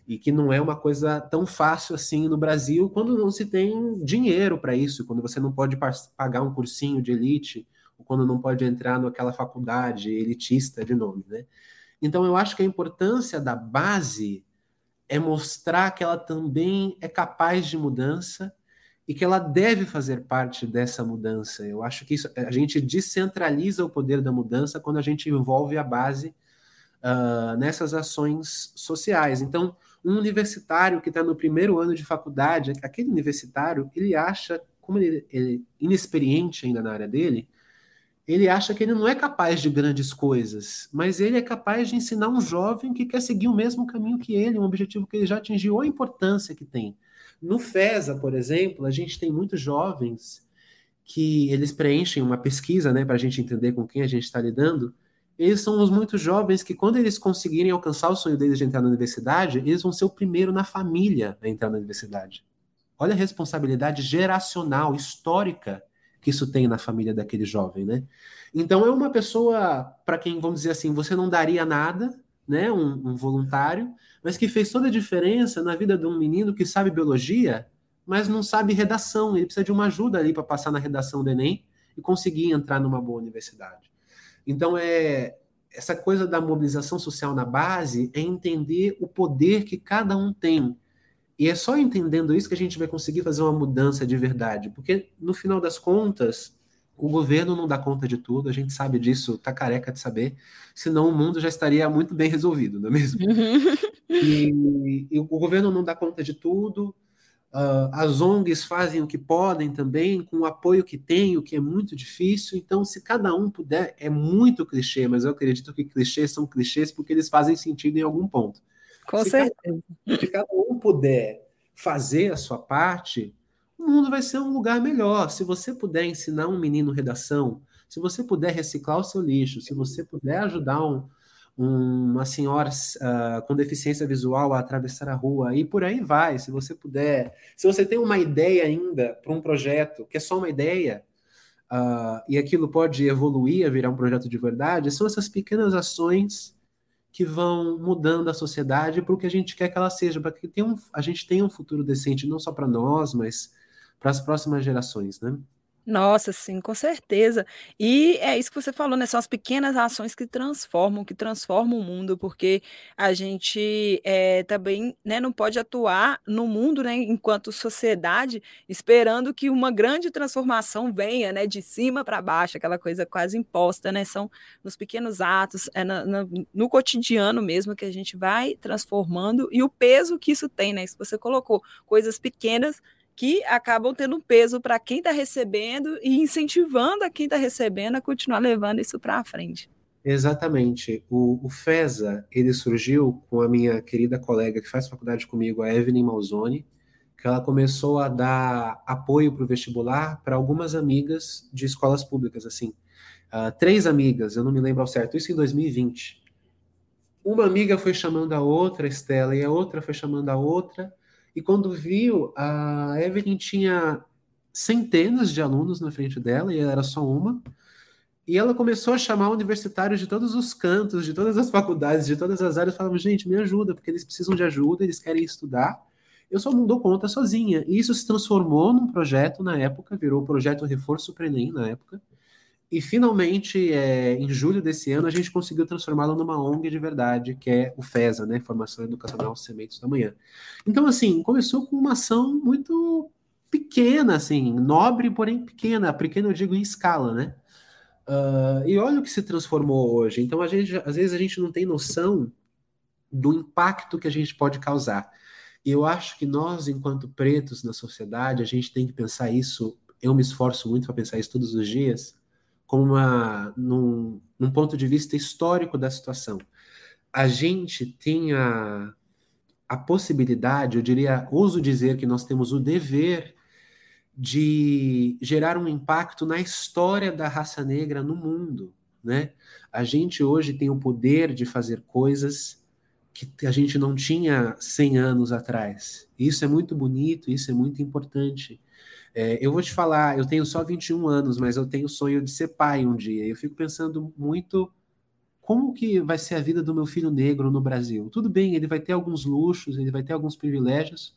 E 0.07 0.17
que 0.17 0.31
não 0.31 0.53
é 0.53 0.61
uma 0.61 0.77
coisa 0.77 1.21
tão 1.21 1.45
fácil 1.45 1.97
assim 1.97 2.29
no 2.29 2.39
Brasil 2.39 2.89
quando 2.89 3.19
não 3.19 3.33
se 3.33 3.47
tem 3.47 3.99
dinheiro 4.05 4.57
para 4.57 4.73
isso, 4.73 5.05
quando 5.05 5.21
você 5.21 5.41
não 5.41 5.51
pode 5.51 5.77
pagar 6.17 6.43
um 6.43 6.55
cursinho 6.55 7.03
de 7.03 7.11
elite, 7.11 7.67
ou 7.99 8.05
quando 8.05 8.25
não 8.25 8.41
pode 8.41 8.65
entrar 8.65 8.97
naquela 9.01 9.33
faculdade 9.33 10.09
elitista 10.09 10.85
de 10.85 10.95
nome, 10.95 11.25
né? 11.27 11.45
Então 12.01 12.25
eu 12.25 12.37
acho 12.37 12.55
que 12.55 12.63
a 12.63 12.67
importância 12.67 13.41
da 13.41 13.57
base 13.57 14.45
é 15.09 15.19
mostrar 15.19 15.91
que 15.91 16.05
ela 16.05 16.17
também 16.17 16.97
é 17.01 17.09
capaz 17.09 17.67
de 17.67 17.77
mudança, 17.77 18.55
e 19.09 19.15
que 19.15 19.25
ela 19.25 19.39
deve 19.39 19.85
fazer 19.85 20.23
parte 20.23 20.67
dessa 20.67 21.05
mudança. 21.05 21.65
Eu 21.65 21.83
acho 21.83 22.05
que 22.05 22.15
isso, 22.15 22.29
a 22.37 22.51
gente 22.51 22.81
descentraliza 22.81 23.85
o 23.85 23.89
poder 23.89 24.21
da 24.21 24.33
mudança 24.33 24.81
quando 24.81 24.99
a 24.99 25.03
gente 25.03 25.29
envolve 25.29 25.79
a 25.79 25.85
base 25.85 26.35
uh, 27.03 27.57
nessas 27.57 27.95
ações 27.95 28.73
sociais. 28.75 29.41
Então, 29.41 29.77
um 30.05 30.19
universitário 30.19 31.01
que 31.01 31.09
está 31.09 31.23
no 31.23 31.37
primeiro 31.37 31.79
ano 31.79 31.95
de 31.95 32.05
faculdade, 32.05 32.73
aquele 32.83 33.11
universitário, 33.11 33.91
ele 33.95 34.15
acha, 34.15 34.61
como 34.81 34.99
ele, 34.99 35.25
ele 35.31 35.65
é 35.81 35.85
inexperiente 35.85 36.67
ainda 36.67 36.83
na 36.83 36.93
área 36.93 37.09
dele, 37.09 37.49
ele 38.27 38.49
acha 38.49 38.75
que 38.75 38.83
ele 38.83 38.93
não 38.93 39.07
é 39.07 39.15
capaz 39.15 39.61
de 39.63 39.71
grandes 39.71 40.13
coisas, 40.13 40.89
mas 40.93 41.21
ele 41.21 41.37
é 41.39 41.43
capaz 41.43 41.89
de 41.89 41.95
ensinar 41.95 42.29
um 42.29 42.41
jovem 42.41 42.93
que 42.93 43.07
quer 43.07 43.21
seguir 43.21 43.47
o 43.47 43.55
mesmo 43.55 43.87
caminho 43.87 44.19
que 44.19 44.35
ele, 44.35 44.59
um 44.59 44.65
objetivo 44.65 45.07
que 45.07 45.17
ele 45.17 45.27
já 45.27 45.37
atingiu, 45.37 45.81
a 45.81 45.87
importância 45.87 46.53
que 46.53 46.65
tem. 46.65 46.97
No 47.47 47.59
FESA, 47.59 48.17
por 48.17 48.35
exemplo, 48.35 48.85
a 48.85 48.91
gente 48.91 49.19
tem 49.19 49.31
muitos 49.31 49.61
jovens 49.61 50.45
que 51.05 51.51
eles 51.53 51.71
preenchem 51.71 52.23
uma 52.23 52.37
pesquisa, 52.37 52.93
né, 52.93 53.05
para 53.05 53.15
a 53.15 53.19
gente 53.19 53.41
entender 53.41 53.73
com 53.73 53.87
quem 53.87 54.03
a 54.03 54.07
gente 54.09 54.25
está 54.25 54.41
lidando. 54.41 54.93
Eles 55.39 55.61
são 55.61 55.81
os 55.81 55.89
muitos 55.89 56.21
jovens 56.21 56.63
que, 56.63 56.75
quando 56.75 56.97
eles 56.97 57.19
conseguirem 57.19 57.71
alcançar 57.71 58.09
o 58.09 58.17
sonho 58.17 58.37
deles 58.37 58.59
de 58.59 58.65
entrar 58.65 58.83
na 58.83 58.89
universidade, 58.89 59.59
eles 59.59 59.83
vão 59.83 59.93
ser 59.93 60.05
o 60.05 60.11
primeiro 60.11 60.53
na 60.53 60.65
família 60.65 61.39
a 61.41 61.49
entrar 61.49 61.71
na 61.71 61.79
universidade. 61.79 62.45
Olha 62.99 63.13
a 63.13 63.17
responsabilidade 63.17 64.03
geracional, 64.03 64.95
histórica 64.95 65.83
que 66.21 66.31
isso 66.31 66.51
tem 66.51 66.67
na 66.67 66.79
família 66.79 67.15
daquele 67.15 67.45
jovem, 67.45 67.85
né? 67.85 68.03
Então 68.53 68.85
é 68.85 68.91
uma 68.91 69.11
pessoa 69.11 69.85
para 70.05 70.19
quem 70.19 70.41
vamos 70.41 70.61
dizer 70.61 70.73
assim, 70.73 70.93
você 70.93 71.15
não 71.15 71.29
daria 71.29 71.65
nada, 71.65 72.19
né? 72.49 72.73
Um, 72.73 73.11
um, 73.11 73.15
voluntário, 73.15 73.95
mas 74.27 74.37
que 74.37 74.49
fez 74.49 74.73
toda 74.73 74.89
a 74.89 74.91
diferença 74.91 75.63
na 75.63 75.77
vida 75.77 75.97
de 75.97 76.05
um 76.05 76.19
menino 76.19 76.53
que 76.53 76.67
sabe 76.67 76.91
biologia, 76.91 77.69
mas 78.05 78.27
não 78.27 78.43
sabe 78.43 78.73
redação. 78.73 79.37
Ele 79.37 79.47
precisa 79.47 79.63
de 79.63 79.71
uma 79.71 79.87
ajuda 79.87 80.19
ali 80.19 80.33
para 80.33 80.43
passar 80.43 80.73
na 80.73 80.81
redação 80.81 81.23
do 81.23 81.31
Enem 81.31 81.65
e 81.97 82.03
conseguir 82.03 82.51
entrar 82.51 82.81
numa 82.81 83.01
boa 83.01 83.21
universidade. 83.21 83.89
Então 84.45 84.77
é 84.77 85.37
essa 85.73 85.95
coisa 85.95 86.27
da 86.27 86.41
mobilização 86.41 86.99
social 86.99 87.37
na 87.37 87.45
base 87.45 88.11
é 88.13 88.21
entender 88.21 88.97
o 89.01 89.07
poder 89.07 89.63
que 89.63 89.77
cada 89.77 90.17
um 90.17 90.33
tem 90.33 90.77
e 91.39 91.49
é 91.49 91.55
só 91.55 91.79
entendendo 91.79 92.35
isso 92.35 92.49
que 92.49 92.55
a 92.55 92.59
gente 92.59 92.77
vai 92.79 92.89
conseguir 92.89 93.23
fazer 93.23 93.43
uma 93.43 93.53
mudança 93.53 94.05
de 94.05 94.17
verdade, 94.17 94.71
porque 94.71 95.11
no 95.21 95.33
final 95.33 95.61
das 95.61 95.79
contas, 95.79 96.57
o 96.97 97.09
governo 97.09 97.55
não 97.55 97.69
dá 97.69 97.77
conta 97.77 98.09
de 98.09 98.17
tudo, 98.17 98.49
a 98.49 98.53
gente 98.53 98.73
sabe 98.73 98.99
disso, 98.99 99.37
tá 99.37 99.53
careca 99.53 99.93
de 99.93 100.01
saber, 100.01 100.35
senão 100.75 101.09
o 101.09 101.15
mundo 101.15 101.39
já 101.39 101.49
estaria 101.49 101.89
muito 101.91 102.15
bem 102.15 102.31
resolvido, 102.31 102.81
não 102.81 102.89
é 102.89 102.93
mesmo? 102.93 103.21
Uhum. 103.21 103.77
E, 104.23 105.07
e, 105.11 105.19
o 105.19 105.25
governo 105.25 105.71
não 105.71 105.85
dá 105.85 105.95
conta 105.95 106.23
de 106.23 106.35
tudo, 106.35 106.95
uh, 107.53 107.91
as 107.93 108.21
ONGs 108.21 108.65
fazem 108.65 109.03
o 109.03 109.07
que 109.07 109.19
podem 109.19 109.73
também, 109.73 110.23
com 110.23 110.39
o 110.39 110.45
apoio 110.45 110.85
que 110.85 110.99
tem, 110.99 111.37
o 111.37 111.43
que 111.43 111.57
é 111.57 111.61
muito 111.61 111.97
difícil, 111.97 112.59
então 112.59 112.85
se 112.85 113.03
cada 113.03 113.35
um 113.35 113.51
puder, 113.51 113.95
é 113.99 114.09
muito 114.09 114.67
clichê, 114.67 115.09
mas 115.09 115.25
eu 115.25 115.31
acredito 115.31 115.73
que 115.75 115.85
clichês 115.85 116.33
são 116.33 116.47
clichês 116.47 116.93
porque 116.93 117.13
eles 117.13 117.29
fazem 117.29 117.57
sentido 117.57 117.99
em 117.99 118.03
algum 118.03 118.27
ponto. 118.27 118.61
Com 119.07 119.23
se 119.23 119.31
certeza. 119.31 119.79
Cada, 120.07 120.21
se 120.21 120.27
cada 120.27 120.49
um 120.53 120.79
puder 120.79 121.47
fazer 121.75 122.33
a 122.33 122.37
sua 122.37 122.59
parte, 122.59 123.35
o 123.79 123.87
mundo 123.87 124.11
vai 124.11 124.23
ser 124.23 124.39
um 124.39 124.53
lugar 124.53 124.81
melhor. 124.81 125.31
Se 125.31 125.45
você 125.45 125.75
puder 125.75 126.05
ensinar 126.05 126.49
um 126.49 126.59
menino 126.59 126.91
redação, 126.91 127.61
se 127.89 128.01
você 128.01 128.25
puder 128.25 128.53
reciclar 128.53 128.99
o 128.99 129.05
seu 129.05 129.21
lixo, 129.21 129.61
se 129.61 129.73
você 129.75 130.03
puder 130.03 130.39
ajudar 130.39 130.85
um, 130.85 130.97
um, 130.97 131.09
uma 131.57 132.27
senhora 132.27 132.69
uh, 132.69 133.47
com 133.47 133.57
deficiência 133.57 134.07
visual 134.07 134.53
a 134.53 134.59
atravessar 134.59 135.09
a 135.09 135.15
rua 135.15 135.57
e 135.57 135.65
por 135.65 135.83
aí 135.85 136.01
vai. 136.01 136.39
Se 136.39 136.51
você 136.51 136.75
puder, 136.75 137.35
se 137.57 137.67
você 137.67 137.87
tem 137.87 137.99
uma 137.99 138.19
ideia 138.19 138.65
ainda 138.65 139.15
para 139.23 139.33
um 139.33 139.41
projeto 139.41 140.07
que 140.07 140.19
é 140.19 140.21
só 140.21 140.37
uma 140.37 140.51
ideia 140.51 141.03
uh, 141.73 142.21
e 142.29 142.37
aquilo 142.37 142.69
pode 142.69 143.09
evoluir 143.09 143.67
a 143.67 143.71
virar 143.71 143.91
um 143.91 143.97
projeto 143.97 144.29
de 144.29 144.37
verdade, 144.37 144.91
são 144.91 145.07
essas 145.07 145.29
pequenas 145.29 145.73
ações 145.73 146.55
que 147.11 147.25
vão 147.25 147.79
mudando 147.79 148.29
a 148.29 148.35
sociedade 148.35 149.01
para 149.01 149.15
o 149.15 149.17
que 149.17 149.27
a 149.27 149.31
gente 149.31 149.57
quer 149.57 149.71
que 149.71 149.79
ela 149.79 149.89
seja, 149.89 150.21
para 150.21 150.33
que 150.33 150.63
um, 150.63 150.77
a 150.93 151.01
gente 151.01 151.27
tenha 151.27 151.43
um 151.43 151.49
futuro 151.49 151.83
decente, 151.83 152.27
não 152.27 152.39
só 152.39 152.53
para 152.53 152.69
nós, 152.69 153.15
mas 153.15 153.55
para 153.99 154.11
as 154.11 154.21
próximas 154.21 154.63
gerações, 154.63 155.19
né? 155.23 155.39
Nossa, 155.89 156.33
sim, 156.33 156.61
com 156.61 156.75
certeza. 156.75 157.47
E 157.79 158.17
é 158.21 158.37
isso 158.37 158.51
que 158.51 158.61
você 158.61 158.73
falou, 158.73 158.97
né? 158.97 159.07
São 159.07 159.21
as 159.21 159.29
pequenas 159.29 159.77
ações 159.77 160.17
que 160.17 160.27
transformam, 160.27 161.05
que 161.05 161.15
transformam 161.15 161.79
o 161.79 161.83
mundo, 161.85 162.19
porque 162.19 162.61
a 162.97 163.13
gente 163.13 164.01
é, 164.03 164.43
também 164.43 164.97
né, 165.05 165.21
não 165.21 165.31
pode 165.33 165.61
atuar 165.61 166.21
no 166.27 166.45
mundo, 166.49 166.83
né, 166.83 166.93
enquanto 166.97 167.53
sociedade, 167.53 168.43
esperando 168.69 169.33
que 169.33 169.49
uma 169.49 169.71
grande 169.71 170.11
transformação 170.11 170.93
venha, 170.93 171.33
né, 171.33 171.47
de 171.47 171.63
cima 171.63 172.05
para 172.05 172.21
baixo, 172.21 172.57
aquela 172.57 172.81
coisa 172.81 173.07
quase 173.07 173.39
imposta, 173.39 173.93
né? 173.93 174.05
São 174.05 174.29
nos 174.65 174.75
pequenos 174.77 175.21
atos, 175.21 175.71
é 175.73 175.85
no, 175.85 176.05
no, 176.05 176.47
no 176.53 176.69
cotidiano 176.69 177.41
mesmo 177.41 177.77
que 177.77 177.85
a 177.85 177.93
gente 177.93 178.17
vai 178.17 178.57
transformando 178.57 179.49
e 179.53 179.63
o 179.63 179.69
peso 179.69 180.19
que 180.19 180.33
isso 180.33 180.49
tem, 180.49 180.73
né? 180.73 180.83
Isso 180.83 180.97
você 180.99 181.17
colocou, 181.17 181.63
coisas 181.87 182.19
pequenas 182.19 182.81
que 183.17 183.43
acabam 183.45 183.95
tendo 183.95 184.21
peso 184.21 184.61
para 184.61 184.79
quem 184.79 184.99
está 184.99 185.11
recebendo 185.11 185.99
e 186.03 186.21
incentivando 186.21 187.03
a 187.03 187.11
quem 187.11 187.25
está 187.25 187.37
recebendo 187.37 187.97
a 187.97 188.01
continuar 188.01 188.39
levando 188.39 188.79
isso 188.81 189.01
para 189.01 189.25
frente. 189.25 189.71
Exatamente. 190.05 191.03
O, 191.11 191.45
o, 191.45 191.49
FESA, 191.49 192.25
ele 192.31 192.53
surgiu 192.53 193.25
com 193.29 193.41
a 193.41 193.49
minha 193.49 193.81
querida 193.81 194.19
colega 194.19 194.61
que 194.61 194.69
faz 194.69 194.87
faculdade 194.87 195.27
comigo, 195.27 195.63
a 195.63 195.75
Evelyn 195.75 196.05
Malzoni, 196.05 196.67
que 197.19 197.27
ela 197.27 197.41
começou 197.41 197.99
a 197.99 198.09
dar 198.09 198.81
apoio 198.87 199.33
para 199.33 199.43
o 199.43 199.47
vestibular 199.47 200.23
para 200.23 200.37
algumas 200.37 200.75
amigas 200.75 201.49
de 201.53 201.65
escolas 201.65 202.05
públicas, 202.05 202.45
assim. 202.45 202.75
Uh, 203.33 203.51
três 203.59 203.87
amigas, 203.87 204.37
eu 204.37 204.45
não 204.45 204.53
me 204.53 204.61
lembro 204.61 204.83
ao 204.83 204.87
certo, 204.87 205.17
isso 205.17 205.33
em 205.33 205.35
2020. 205.35 206.23
Uma 207.25 207.47
amiga 207.47 207.77
foi 207.77 207.93
chamando 207.93 208.33
a 208.35 208.41
outra, 208.41 208.87
Estela, 208.87 209.35
e 209.35 209.43
a 209.43 209.51
outra 209.51 209.83
foi 209.83 209.95
chamando 209.95 210.29
a 210.29 210.37
outra, 210.37 210.93
e 211.37 211.43
quando 211.43 211.71
viu, 211.71 212.33
a 212.35 212.97
Evelyn 212.99 213.37
tinha 213.37 214.03
centenas 214.51 215.31
de 215.31 215.43
alunos 215.43 215.83
na 215.83 215.91
frente 215.91 216.19
dela 216.19 216.53
e 216.53 216.59
ela 216.59 216.73
era 216.73 216.83
só 216.83 217.07
uma. 217.07 217.43
E 218.27 218.39
ela 218.39 218.55
começou 218.55 218.95
a 218.95 218.99
chamar 218.99 219.29
universitários 219.29 220.01
de 220.01 220.07
todos 220.07 220.35
os 220.35 220.55
cantos, 220.55 221.05
de 221.05 221.13
todas 221.13 221.37
as 221.37 221.51
faculdades, 221.53 222.07
de 222.07 222.17
todas 222.17 222.41
as 222.41 222.57
áreas, 222.57 222.75
falando: 222.75 222.97
gente, 222.97 223.29
me 223.29 223.37
ajuda, 223.37 223.75
porque 223.75 223.91
eles 223.91 224.03
precisam 224.03 224.35
de 224.35 224.43
ajuda, 224.45 224.83
eles 224.83 224.99
querem 224.99 225.23
estudar. 225.23 225.79
Eu 226.31 226.41
só 226.41 226.51
não 226.51 226.67
dou 226.67 226.81
conta 226.81 227.07
sozinha. 227.07 227.63
E 227.69 227.79
isso 227.79 227.93
se 227.93 228.07
transformou 228.07 228.73
num 228.73 228.91
projeto 228.91 229.43
na 229.43 229.59
época, 229.59 229.95
virou 229.95 230.23
o 230.23 230.27
projeto 230.27 230.65
Reforço 230.65 231.13
para 231.13 231.27
Enem 231.27 231.53
na 231.53 231.69
época. 231.69 232.01
E 232.71 232.81
finalmente, 232.81 233.73
é, 233.73 234.15
em 234.15 234.29
julho 234.29 234.61
desse 234.61 234.91
ano, 234.91 235.07
a 235.07 235.11
gente 235.11 235.31
conseguiu 235.31 235.65
transformá-lo 235.65 236.17
numa 236.17 236.37
ONG 236.37 236.69
de 236.69 236.79
verdade, 236.81 237.37
que 237.37 237.49
é 237.49 237.75
o 237.77 237.83
FESA, 237.83 238.27
né? 238.27 238.41
Formação 238.41 238.85
Educacional 238.85 239.37
Sementes 239.37 239.79
da 239.79 239.87
Manhã. 239.87 240.15
Então, 240.67 240.85
assim, 240.87 241.23
começou 241.23 241.67
com 241.67 241.77
uma 241.77 241.93
ação 241.93 242.35
muito 242.35 243.09
pequena, 243.49 244.17
assim, 244.17 244.53
nobre, 244.53 245.11
porém 245.11 245.45
pequena. 245.45 245.93
Pequena 245.93 246.29
eu 246.29 246.33
digo 246.33 246.57
em 246.57 246.61
escala, 246.61 247.15
né? 247.15 247.37
Uh, 248.09 248.69
e 248.69 248.79
olha 248.79 248.99
o 248.99 249.03
que 249.03 249.11
se 249.11 249.23
transformou 249.23 249.95
hoje. 249.95 250.21
Então, 250.21 250.41
a 250.43 250.49
gente, 250.49 250.77
às 250.85 250.97
vezes 250.97 251.13
a 251.13 251.19
gente 251.19 251.41
não 251.41 251.53
tem 251.53 251.65
noção 251.65 252.33
do 253.13 253.33
impacto 253.33 253.99
que 253.99 254.09
a 254.09 254.11
gente 254.13 254.35
pode 254.35 254.59
causar. 254.59 255.09
E 255.65 255.71
eu 255.71 255.85
acho 255.85 256.19
que 256.19 256.27
nós, 256.27 256.67
enquanto 256.67 257.09
pretos 257.09 257.63
na 257.63 257.73
sociedade, 257.73 258.43
a 258.43 258.47
gente 258.47 258.73
tem 258.73 258.89
que 258.89 258.93
pensar 258.93 259.31
isso. 259.31 259.79
Eu 260.03 260.13
me 260.15 260.23
esforço 260.23 260.69
muito 260.69 260.87
para 260.87 260.95
pensar 260.95 261.17
isso 261.17 261.31
todos 261.31 261.55
os 261.55 261.69
dias 261.69 262.17
como 262.67 262.83
uma, 262.85 263.53
num, 263.57 264.21
num 264.39 264.51
ponto 264.51 264.77
de 264.77 264.87
vista 264.87 265.17
histórico 265.17 265.79
da 265.79 265.91
situação. 265.91 266.39
A 267.13 267.29
gente 267.29 267.87
tem 267.87 268.33
a, 268.33 268.93
a 269.69 269.77
possibilidade, 269.77 270.77
eu 270.77 270.83
diria, 270.83 271.27
ouso 271.31 271.61
dizer 271.61 271.97
que 271.97 272.07
nós 272.07 272.25
temos 272.25 272.53
o 272.53 272.61
dever 272.61 273.35
de 274.17 275.19
gerar 275.21 275.59
um 275.59 275.69
impacto 275.69 276.25
na 276.25 276.41
história 276.41 277.13
da 277.13 277.29
raça 277.29 277.65
negra 277.65 278.03
no 278.03 278.17
mundo, 278.17 278.73
né? 279.05 279.33
A 279.71 279.85
gente 279.85 280.25
hoje 280.25 280.55
tem 280.55 280.71
o 280.71 280.77
poder 280.77 281.35
de 281.35 281.45
fazer 281.45 281.83
coisas 281.83 282.65
que 283.13 283.47
a 283.47 283.51
gente 283.51 283.79
não 283.79 283.95
tinha 283.95 284.57
100 284.59 284.99
anos 284.99 285.33
atrás. 285.33 286.09
Isso 286.19 286.45
é 286.45 286.49
muito 286.49 286.75
bonito, 286.75 287.31
isso 287.31 287.51
é 287.51 287.55
muito 287.55 287.81
importante. 287.83 288.61
É, 289.19 289.39
eu 289.41 289.51
vou 289.51 289.63
te 289.63 289.73
falar, 289.73 290.19
eu 290.19 290.27
tenho 290.27 290.45
só 290.45 290.63
21 290.63 291.09
anos, 291.09 291.39
mas 291.39 291.57
eu 291.57 291.67
tenho 291.67 291.87
o 291.87 291.89
sonho 291.89 292.21
de 292.23 292.31
ser 292.31 292.49
pai 292.49 292.85
um 292.85 292.95
dia. 292.95 293.27
Eu 293.27 293.35
fico 293.35 293.55
pensando 293.55 294.13
muito 294.15 294.71
como 295.41 295.73
que 295.73 296.01
vai 296.01 296.19
ser 296.19 296.35
a 296.35 296.41
vida 296.41 296.63
do 296.63 296.75
meu 296.75 296.85
filho 296.85 297.11
negro 297.11 297.51
no 297.51 297.59
Brasil. 297.59 298.11
Tudo 298.11 298.29
bem, 298.29 298.55
ele 298.55 298.67
vai 298.67 298.79
ter 298.79 298.93
alguns 298.93 299.25
luxos, 299.25 299.79
ele 299.79 299.91
vai 299.91 300.03
ter 300.03 300.13
alguns 300.13 300.37
privilégios, 300.37 301.17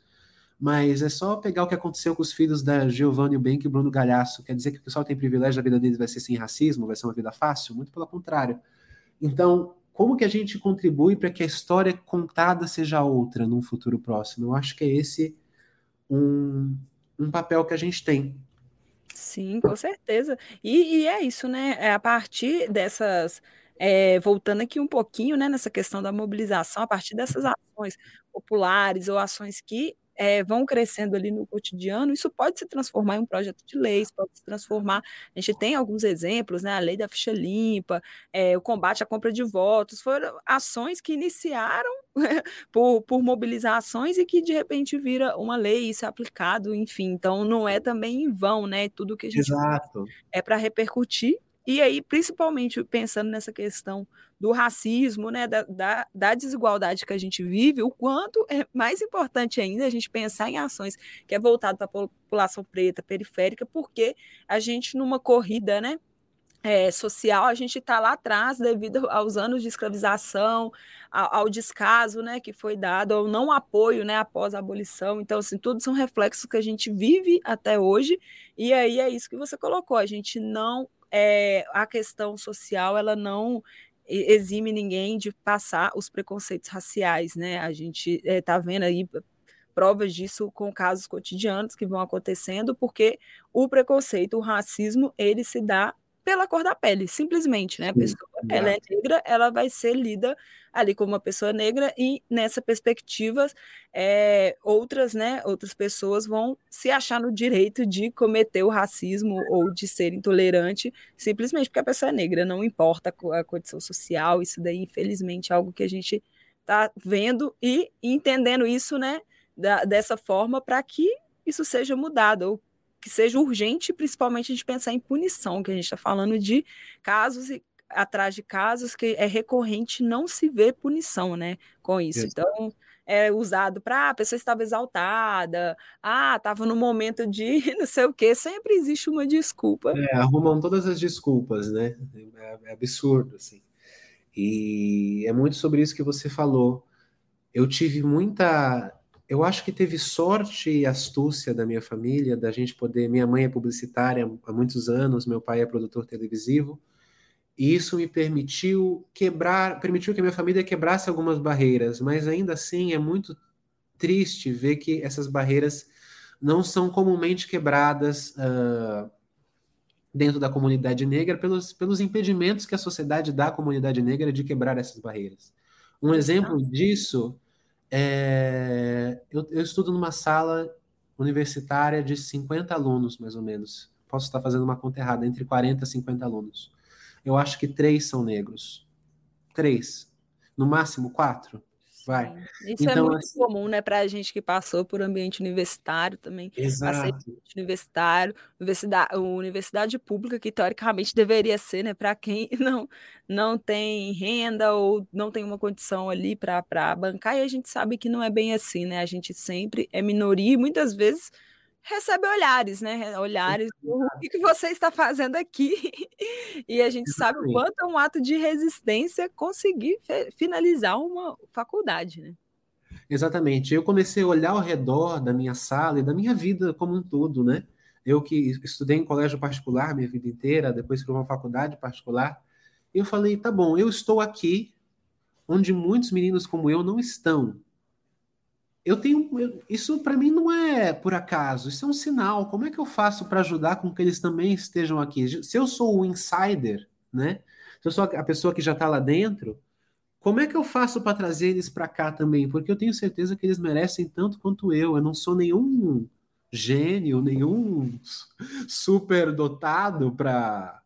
mas 0.58 1.02
é 1.02 1.10
só 1.10 1.36
pegar 1.36 1.64
o 1.64 1.68
que 1.68 1.76
aconteceu 1.76 2.16
com 2.16 2.22
os 2.22 2.32
filhos 2.32 2.64
da 2.64 2.88
Giovanni 2.88 3.38
Bank 3.38 3.66
e 3.66 3.70
Bruno 3.70 3.92
Galhaço. 3.92 4.44
Quer 4.44 4.56
dizer 4.56 4.72
que 4.72 4.78
o 4.80 4.82
pessoal 4.82 5.04
tem 5.04 5.18
privilégio, 5.18 5.60
a 5.60 5.64
vida 5.64 5.78
deles 5.78 5.98
vai 5.98 6.08
ser 6.08 6.22
sem 6.22 6.38
racismo, 6.38 6.88
vai 6.88 6.96
ser 6.96 7.06
uma 7.06 7.14
vida 7.14 7.34
fácil? 7.34 7.76
Muito 7.76 7.92
pelo 7.92 8.08
contrário. 8.08 8.62
Então, 9.22 9.74
como 9.92 10.16
que 10.16 10.24
a 10.24 10.30
gente 10.30 10.58
contribui 10.58 11.18
para 11.18 11.30
que 11.30 11.44
a 11.44 11.46
história 11.46 11.94
contada 12.06 12.66
seja 12.66 13.04
outra 13.04 13.46
num 13.46 13.62
futuro 13.62 14.00
próximo? 14.00 14.46
Eu 14.46 14.56
acho 14.56 14.74
que 14.78 14.86
é 14.86 14.88
esse 14.88 15.36
um, 16.10 16.78
um 17.20 17.30
papel 17.32 17.66
que 17.66 17.74
a 17.74 17.78
gente 17.78 18.04
tem. 18.04 18.36
Sim, 19.14 19.60
com 19.62 19.76
certeza. 19.76 20.38
E, 20.64 21.02
e 21.02 21.08
é 21.08 21.22
isso, 21.22 21.48
né? 21.48 21.76
É 21.80 21.94
a 21.94 22.00
partir 22.00 22.72
dessas. 22.72 23.42
É, 23.82 24.20
voltando 24.20 24.62
aqui 24.62 24.80
um 24.80 24.88
pouquinho, 24.88 25.38
né, 25.38 25.48
nessa 25.48 25.70
questão 25.70 26.02
da 26.02 26.12
mobilização, 26.12 26.84
a 26.84 26.88
partir 26.88 27.16
dessas 27.16 27.46
ações 27.46 27.98
populares 28.32 29.08
ou 29.08 29.18
ações 29.18 29.62
que 29.62 29.96
é, 30.20 30.44
vão 30.44 30.66
crescendo 30.66 31.16
ali 31.16 31.32
no 31.32 31.48
cotidiano, 31.48 32.12
isso 32.12 32.30
pode 32.30 32.60
se 32.60 32.68
transformar 32.68 33.16
em 33.16 33.20
um 33.20 33.26
projeto 33.26 33.64
de 33.66 33.78
leis, 33.78 34.12
pode 34.12 34.32
se 34.34 34.44
transformar. 34.44 35.02
A 35.34 35.40
gente 35.40 35.58
tem 35.58 35.76
alguns 35.76 36.04
exemplos, 36.04 36.62
né? 36.62 36.74
A 36.74 36.80
lei 36.80 36.98
da 36.98 37.08
ficha 37.08 37.32
limpa, 37.32 38.02
é, 38.34 38.58
o 38.58 38.62
combate 38.62 39.02
à 39.02 39.06
compra 39.06 39.32
de 39.32 39.46
votos, 39.46 40.02
foram 40.02 40.38
ações 40.46 41.00
que 41.00 41.14
iniciaram 41.14 41.90
por, 42.70 43.02
por 43.04 43.24
mobilizações 43.24 44.18
e 44.18 44.26
que 44.26 44.42
de 44.42 44.52
repente 44.52 44.98
vira 44.98 45.38
uma 45.38 45.56
lei, 45.56 45.90
isso 45.90 46.04
é 46.04 46.10
aplicado, 46.10 46.76
enfim. 46.76 47.06
Então 47.06 47.46
não 47.46 47.68
é 47.68 47.80
também 47.80 48.24
em 48.24 48.34
vão, 48.34 48.68
né? 48.68 48.90
Tudo 48.90 49.16
que 49.16 49.28
a 49.28 49.30
gente 49.30 49.40
Exato. 49.50 50.04
é 50.34 50.42
para 50.42 50.58
repercutir. 50.58 51.38
E 51.66 51.82
aí, 51.82 52.02
principalmente 52.02 52.84
pensando 52.84 53.30
nessa 53.30 53.54
questão 53.54 54.06
do 54.39 54.52
racismo, 54.52 55.30
né, 55.30 55.47
da, 55.47 55.63
da, 55.63 56.08
da, 56.15 56.34
desigualdade 56.34 57.06
que 57.06 57.13
a 57.13 57.17
gente 57.17 57.43
vive, 57.43 57.84
o 57.84 57.91
quanto 57.91 58.45
é 58.49 58.65
mais 58.73 59.02
importante 59.02 59.60
ainda 59.60 59.86
a 59.86 59.89
gente 59.89 60.10
pensar 60.10 60.49
em 60.49 60.58
ações 60.58 60.97
que 61.28 61.36
é 61.36 61.39
voltado 61.39 61.78
para 61.78 61.86
a 61.86 61.89
população 61.89 62.63
preta, 62.63 63.04
periférica, 63.04 63.65
porque 63.65 64.15
a 64.47 64.60
gente, 64.60 64.97
numa 64.97 65.19
corrida, 65.19 65.82
né, 65.82 65.99
é, 66.62 66.91
social, 66.91 67.45
a 67.45 67.54
gente 67.54 67.80
está 67.80 67.99
lá 67.99 68.13
atrás 68.13 68.58
devido 68.58 69.10
aos 69.10 69.38
anos 69.38 69.62
de 69.62 69.69
escravização, 69.69 70.71
ao, 71.10 71.36
ao, 71.36 71.49
descaso 71.49 72.21
né, 72.21 72.39
que 72.39 72.52
foi 72.52 72.75
dado, 72.75 73.13
ao 73.13 73.28
não 73.28 73.52
apoio 73.52 74.04
né, 74.04 74.17
após 74.17 74.54
a 74.54 74.60
abolição. 74.60 75.21
Então, 75.21 75.39
assim, 75.39 75.58
tudo 75.58 75.82
são 75.82 75.93
reflexos 75.93 76.45
que 76.45 76.58
a 76.58 76.62
gente 76.62 76.91
vive 76.91 77.39
até 77.43 77.80
hoje, 77.80 78.19
e 78.58 78.73
aí 78.73 78.99
é 78.99 79.10
isso 79.10 79.30
que 79.30 79.38
você 79.38 79.58
colocou, 79.58 79.97
a 79.97 80.06
gente 80.06 80.39
não. 80.39 80.89
É, 81.12 81.65
a 81.73 81.88
questão 81.88 82.38
social 82.38 82.95
ela 82.95 83.15
não 83.15 83.63
exime 84.10 84.72
ninguém 84.72 85.17
de 85.17 85.32
passar 85.32 85.91
os 85.95 86.10
preconceitos 86.10 86.69
raciais, 86.69 87.36
né? 87.36 87.60
A 87.60 87.72
gente 87.72 88.22
está 88.24 88.56
eh, 88.56 88.60
vendo 88.60 88.84
aí 88.84 89.08
provas 89.74 90.13
disso 90.13 90.52
com 90.52 90.74
casos 90.74 91.08
cotidianos 91.08 91.76
que 91.76 91.86
vão 91.86 92.02
acontecendo, 92.02 92.76
porque 92.76 93.19
o 93.54 93.69
preconceito, 93.69 94.38
o 94.38 94.41
racismo, 94.41 95.13
ele 95.17 95.43
se 95.43 95.62
dá 95.62 95.93
pela 96.30 96.48
cor 96.48 96.63
da 96.63 96.76
pele, 96.76 97.08
simplesmente, 97.08 97.82
né? 97.82 97.89
A 97.89 97.94
pessoa, 97.94 98.30
ela 98.48 98.70
é 98.70 98.78
negra, 98.88 99.20
ela 99.26 99.50
vai 99.50 99.68
ser 99.68 99.96
lida 99.96 100.38
ali 100.72 100.94
como 100.94 101.13
uma 101.13 101.20
pessoa 101.20 101.52
negra 101.52 101.92
e 101.98 102.22
nessa 102.30 102.62
perspectiva 102.62 103.48
é, 103.92 104.56
outras, 104.63 105.15
né, 105.15 105.42
outras 105.44 105.74
pessoas 105.74 106.28
vão 106.28 106.56
se 106.70 106.92
achar 106.92 107.20
no 107.20 107.32
direito 107.32 107.84
de 107.84 108.12
cometer 108.12 108.62
o 108.62 108.70
racismo 108.70 109.44
ou 109.50 109.74
de 109.74 109.88
ser 109.88 110.13
intolerante 110.13 110.94
simplesmente 111.18 111.68
porque 111.68 111.80
a 111.80 111.84
pessoa 111.84 112.10
é 112.10 112.13
negra, 112.13 112.46
não 112.46 112.63
importa 112.63 113.12
a 113.34 113.44
condição 113.44 113.82
social, 113.82 114.39
isso 114.44 114.62
daí 114.62 114.84
infelizmente 114.84 115.52
é 115.52 115.56
algo 115.56 115.74
que 115.74 115.82
a 115.82 115.89
gente 115.89 116.22
está 116.62 116.92
vendo 116.96 117.56
e 117.60 117.89
entendendo 118.04 118.68
isso, 118.68 119.00
né, 119.00 119.20
da, 119.58 119.84
dessa 119.84 120.15
forma 120.15 120.62
para 120.62 120.84
que 120.84 121.10
isso 121.44 121.65
seja 121.65 121.96
mudado, 121.96 122.44
ou 122.44 122.62
que 123.02 123.10
seja 123.10 123.40
urgente, 123.40 123.94
principalmente 123.94 124.52
a 124.52 124.56
gente 124.56 124.66
pensar 124.66 124.94
em 124.94 125.00
punição, 125.00 125.64
que 125.64 125.72
a 125.72 125.76
gente 125.76 125.86
está 125.86 125.98
falando 125.98 126.38
de 126.38 126.66
casos 127.02 127.50
e 127.50 127.64
atrás 127.90 128.36
de 128.36 128.44
casos 128.44 128.96
que 128.96 129.16
é 129.18 129.26
recorrente 129.26 130.04
não 130.04 130.28
se 130.28 130.48
vê 130.48 130.72
punição, 130.72 131.36
né, 131.36 131.58
com 131.82 132.00
isso. 132.00 132.26
Então, 132.26 132.72
é 133.10 133.32
usado 133.32 133.82
para 133.82 134.08
ah, 134.08 134.10
a 134.12 134.14
pessoa 134.14 134.38
estava 134.38 134.62
exaltada, 134.62 135.76
ah, 136.02 136.36
estava 136.38 136.64
no 136.64 136.76
momento 136.76 137.26
de 137.26 137.60
não 137.80 137.88
sei 137.88 138.06
o 138.06 138.14
quê, 138.14 138.36
sempre 138.36 138.76
existe 138.76 139.10
uma 139.10 139.26
desculpa. 139.26 139.94
É, 139.98 140.16
arrumam 140.16 140.60
todas 140.60 140.86
as 140.86 141.00
desculpas, 141.00 141.72
né? 141.72 141.98
É, 142.36 142.60
é 142.66 142.72
absurdo, 142.74 143.36
assim. 143.36 143.64
E 144.38 145.26
é 145.28 145.34
muito 145.34 145.56
sobre 145.56 145.82
isso 145.82 145.96
que 145.96 146.04
você 146.04 146.30
falou. 146.30 146.86
Eu 147.52 147.68
tive 147.68 148.04
muita 148.04 148.94
eu 149.30 149.44
acho 149.44 149.63
que 149.63 149.72
teve 149.72 150.00
sorte 150.00 150.72
e 150.72 150.86
astúcia 150.88 151.54
da 151.54 151.63
minha 151.63 151.82
família, 151.82 152.36
da 152.36 152.52
gente 152.52 152.74
poder. 152.74 153.08
Minha 153.08 153.28
mãe 153.28 153.44
é 153.44 153.50
publicitária 153.50 154.30
há 154.44 154.52
muitos 154.52 154.89
anos, 154.89 155.28
meu 155.28 155.39
pai 155.39 155.62
é 155.62 155.68
produtor 155.68 156.04
televisivo, 156.04 156.82
e 157.56 157.76
isso 157.76 157.98
me 157.98 158.08
permitiu 158.08 159.08
quebrar, 159.13 159.80
permitiu 159.80 160.15
que 160.15 160.20
a 160.20 160.24
minha 160.24 160.34
família 160.34 160.63
quebrasse 160.63 161.10
algumas 161.10 161.38
barreiras, 161.38 162.02
mas 162.02 162.28
ainda 162.28 162.54
assim 162.54 162.92
é 162.94 162.98
muito 162.98 163.38
triste 164.00 164.52
ver 164.52 164.78
que 164.78 165.04
essas 165.04 165.28
barreiras 165.28 165.88
não 166.42 166.63
são 166.63 166.89
comumente 166.89 167.48
quebradas 167.48 168.32
uh, 168.32 169.12
dentro 170.12 170.39
da 170.39 170.50
comunidade 170.50 171.06
negra 171.06 171.38
pelos, 171.38 171.72
pelos 171.72 172.00
impedimentos 172.00 172.65
que 172.65 172.74
a 172.74 172.80
sociedade 172.80 173.32
dá 173.32 173.48
à 173.48 173.52
comunidade 173.52 174.02
negra 174.02 174.34
de 174.34 174.44
quebrar 174.44 174.78
essas 174.78 175.00
barreiras. 175.00 175.54
Um 176.02 176.15
exemplo 176.15 176.58
disso 176.72 177.38
é, 177.91 179.21
eu, 179.32 179.47
eu, 179.52 179.62
estudo 179.62 179.91
numa 179.91 180.12
sala 180.12 180.69
universitária 181.17 182.04
de 182.04 182.15
50 182.15 182.73
alunos, 182.73 183.17
mais 183.17 183.36
ou 183.36 183.41
menos. 183.41 183.91
Posso 184.08 184.25
estar 184.25 184.41
fazendo 184.41 184.63
uma 184.63 184.75
conta 184.75 184.99
errada, 184.99 185.25
entre 185.25 185.43
40 185.45 185.84
e 185.84 185.88
50 185.88 186.25
alunos. 186.25 186.71
Eu 187.23 187.38
acho 187.38 187.60
que 187.60 187.67
três 187.67 188.08
são 188.08 188.23
negros. 188.23 188.88
Três. 189.54 190.12
No 190.56 190.65
máximo 190.65 191.12
quatro. 191.12 191.62
Vai. 192.10 192.34
Isso 192.63 192.89
é 192.89 192.91
então, 192.91 192.91
é 192.93 193.02
muito 193.02 193.17
assim, 193.17 193.38
comum, 193.38 193.67
né, 193.67 193.82
para 193.82 194.00
a 194.00 194.08
gente 194.08 194.34
que 194.34 194.41
passou 194.41 194.84
por 194.84 195.00
ambiente 195.00 195.41
universitário 195.41 196.17
também. 196.17 196.52
Exato. 196.58 197.39
Universitário, 197.56 198.34
universidade, 198.60 199.15
universidade 199.15 200.00
pública, 200.00 200.39
que 200.39 200.52
teoricamente 200.52 201.13
deveria 201.13 201.56
ser, 201.60 201.84
né, 201.84 201.93
para 201.93 202.15
quem 202.15 202.50
não, 202.60 202.89
não 203.28 203.60
tem 203.60 204.12
renda 204.13 204.74
ou 204.74 205.08
não 205.13 205.30
tem 205.30 205.43
uma 205.43 205.60
condição 205.60 206.10
ali 206.10 206.36
para 206.36 206.95
bancar, 206.95 207.38
e 207.38 207.41
a 207.41 207.48
gente 207.48 207.69
sabe 207.69 207.95
que 207.95 208.10
não 208.10 208.24
é 208.24 208.30
bem 208.32 208.56
assim, 208.56 208.88
né? 208.88 209.02
A 209.02 209.06
gente 209.06 209.32
sempre 209.32 209.88
é 209.93 210.02
minoria 210.02 210.54
e 210.54 210.58
muitas 210.58 210.95
vezes 210.95 211.32
recebe 211.82 212.28
olhares, 212.28 212.82
né? 212.82 213.18
Olhares 213.20 213.70
o 213.84 214.20
que, 214.20 214.30
que 214.30 214.39
você 214.39 214.68
está 214.68 214.92
fazendo 214.92 215.36
aqui. 215.36 215.72
e 216.68 216.82
a 216.82 216.89
gente 216.89 217.12
sabe 217.12 217.39
o 217.39 217.52
quanto 217.52 217.74
é 217.82 217.86
um 217.86 217.98
ato 217.98 218.22
de 218.22 218.36
resistência 218.36 219.30
conseguir 219.30 220.00
finalizar 220.36 221.00
uma 221.00 221.38
faculdade, 221.52 222.22
né? 222.22 222.34
Exatamente. 223.10 223.74
Eu 223.74 223.84
comecei 223.84 224.24
a 224.24 224.28
olhar 224.28 224.52
ao 224.52 224.60
redor 224.60 225.20
da 225.20 225.34
minha 225.34 225.56
sala 225.56 226.00
e 226.00 226.04
da 226.04 226.13
minha 226.13 226.34
vida 226.34 226.74
como 226.74 226.96
um 226.96 227.02
todo, 227.02 227.44
né? 227.44 227.63
Eu 228.06 228.22
que 228.22 228.52
estudei 228.63 228.98
em 228.98 229.06
colégio 229.06 229.39
particular 229.39 229.96
minha 229.96 230.08
vida 230.08 230.28
inteira, 230.28 230.72
depois 230.72 231.04
fui 231.04 231.13
uma 231.13 231.26
faculdade 231.26 231.78
particular, 231.78 232.42
eu 232.94 233.06
falei, 233.06 233.38
tá 233.38 233.52
bom, 233.52 233.78
eu 233.78 233.89
estou 233.89 234.22
aqui 234.22 234.74
onde 235.48 235.74
muitos 235.74 236.12
meninos 236.12 236.46
como 236.46 236.70
eu 236.70 236.84
não 236.84 237.00
estão 237.00 237.60
eu 238.89 238.97
tenho. 238.97 239.30
isso 239.69 239.99
para 239.99 240.17
mim 240.17 240.32
não 240.32 240.52
é 240.52 240.91
por 240.93 241.13
acaso, 241.13 241.69
isso 241.69 241.86
é 241.86 241.88
um 241.88 241.93
sinal. 241.93 242.47
Como 242.47 242.65
é 242.65 242.71
que 242.71 242.80
eu 242.80 242.86
faço 242.86 243.25
para 243.25 243.41
ajudar 243.41 243.78
com 243.78 243.93
que 243.93 244.02
eles 244.02 244.19
também 244.19 244.54
estejam 244.54 244.99
aqui? 244.99 245.43
Se 245.43 245.58
eu 245.58 245.67
sou 245.67 245.99
o 245.99 246.06
insider, 246.06 246.88
né? 247.13 247.41
Se 247.82 247.88
eu 247.88 247.91
sou 247.91 248.04
a 248.04 248.23
pessoa 248.23 248.54
que 248.54 248.62
já 248.62 248.73
está 248.73 248.88
lá 248.88 248.99
dentro, 248.99 249.60
como 250.19 250.39
é 250.39 250.47
que 250.47 250.56
eu 250.56 250.63
faço 250.63 251.02
para 251.02 251.15
trazer 251.15 251.49
eles 251.49 251.69
para 251.69 251.88
cá 251.88 252.12
também? 252.12 252.49
Porque 252.49 252.71
eu 252.71 252.75
tenho 252.75 252.93
certeza 252.93 253.36
que 253.36 253.45
eles 253.45 253.60
merecem 253.60 254.08
tanto 254.08 254.39
quanto 254.39 254.73
eu. 254.73 254.95
Eu 254.97 255.04
não 255.04 255.13
sou 255.13 255.36
nenhum 255.36 256.08
gênio, 256.52 257.21
nenhum 257.21 257.99
super 258.67 259.32
dotado 259.34 260.12
para 260.13 260.82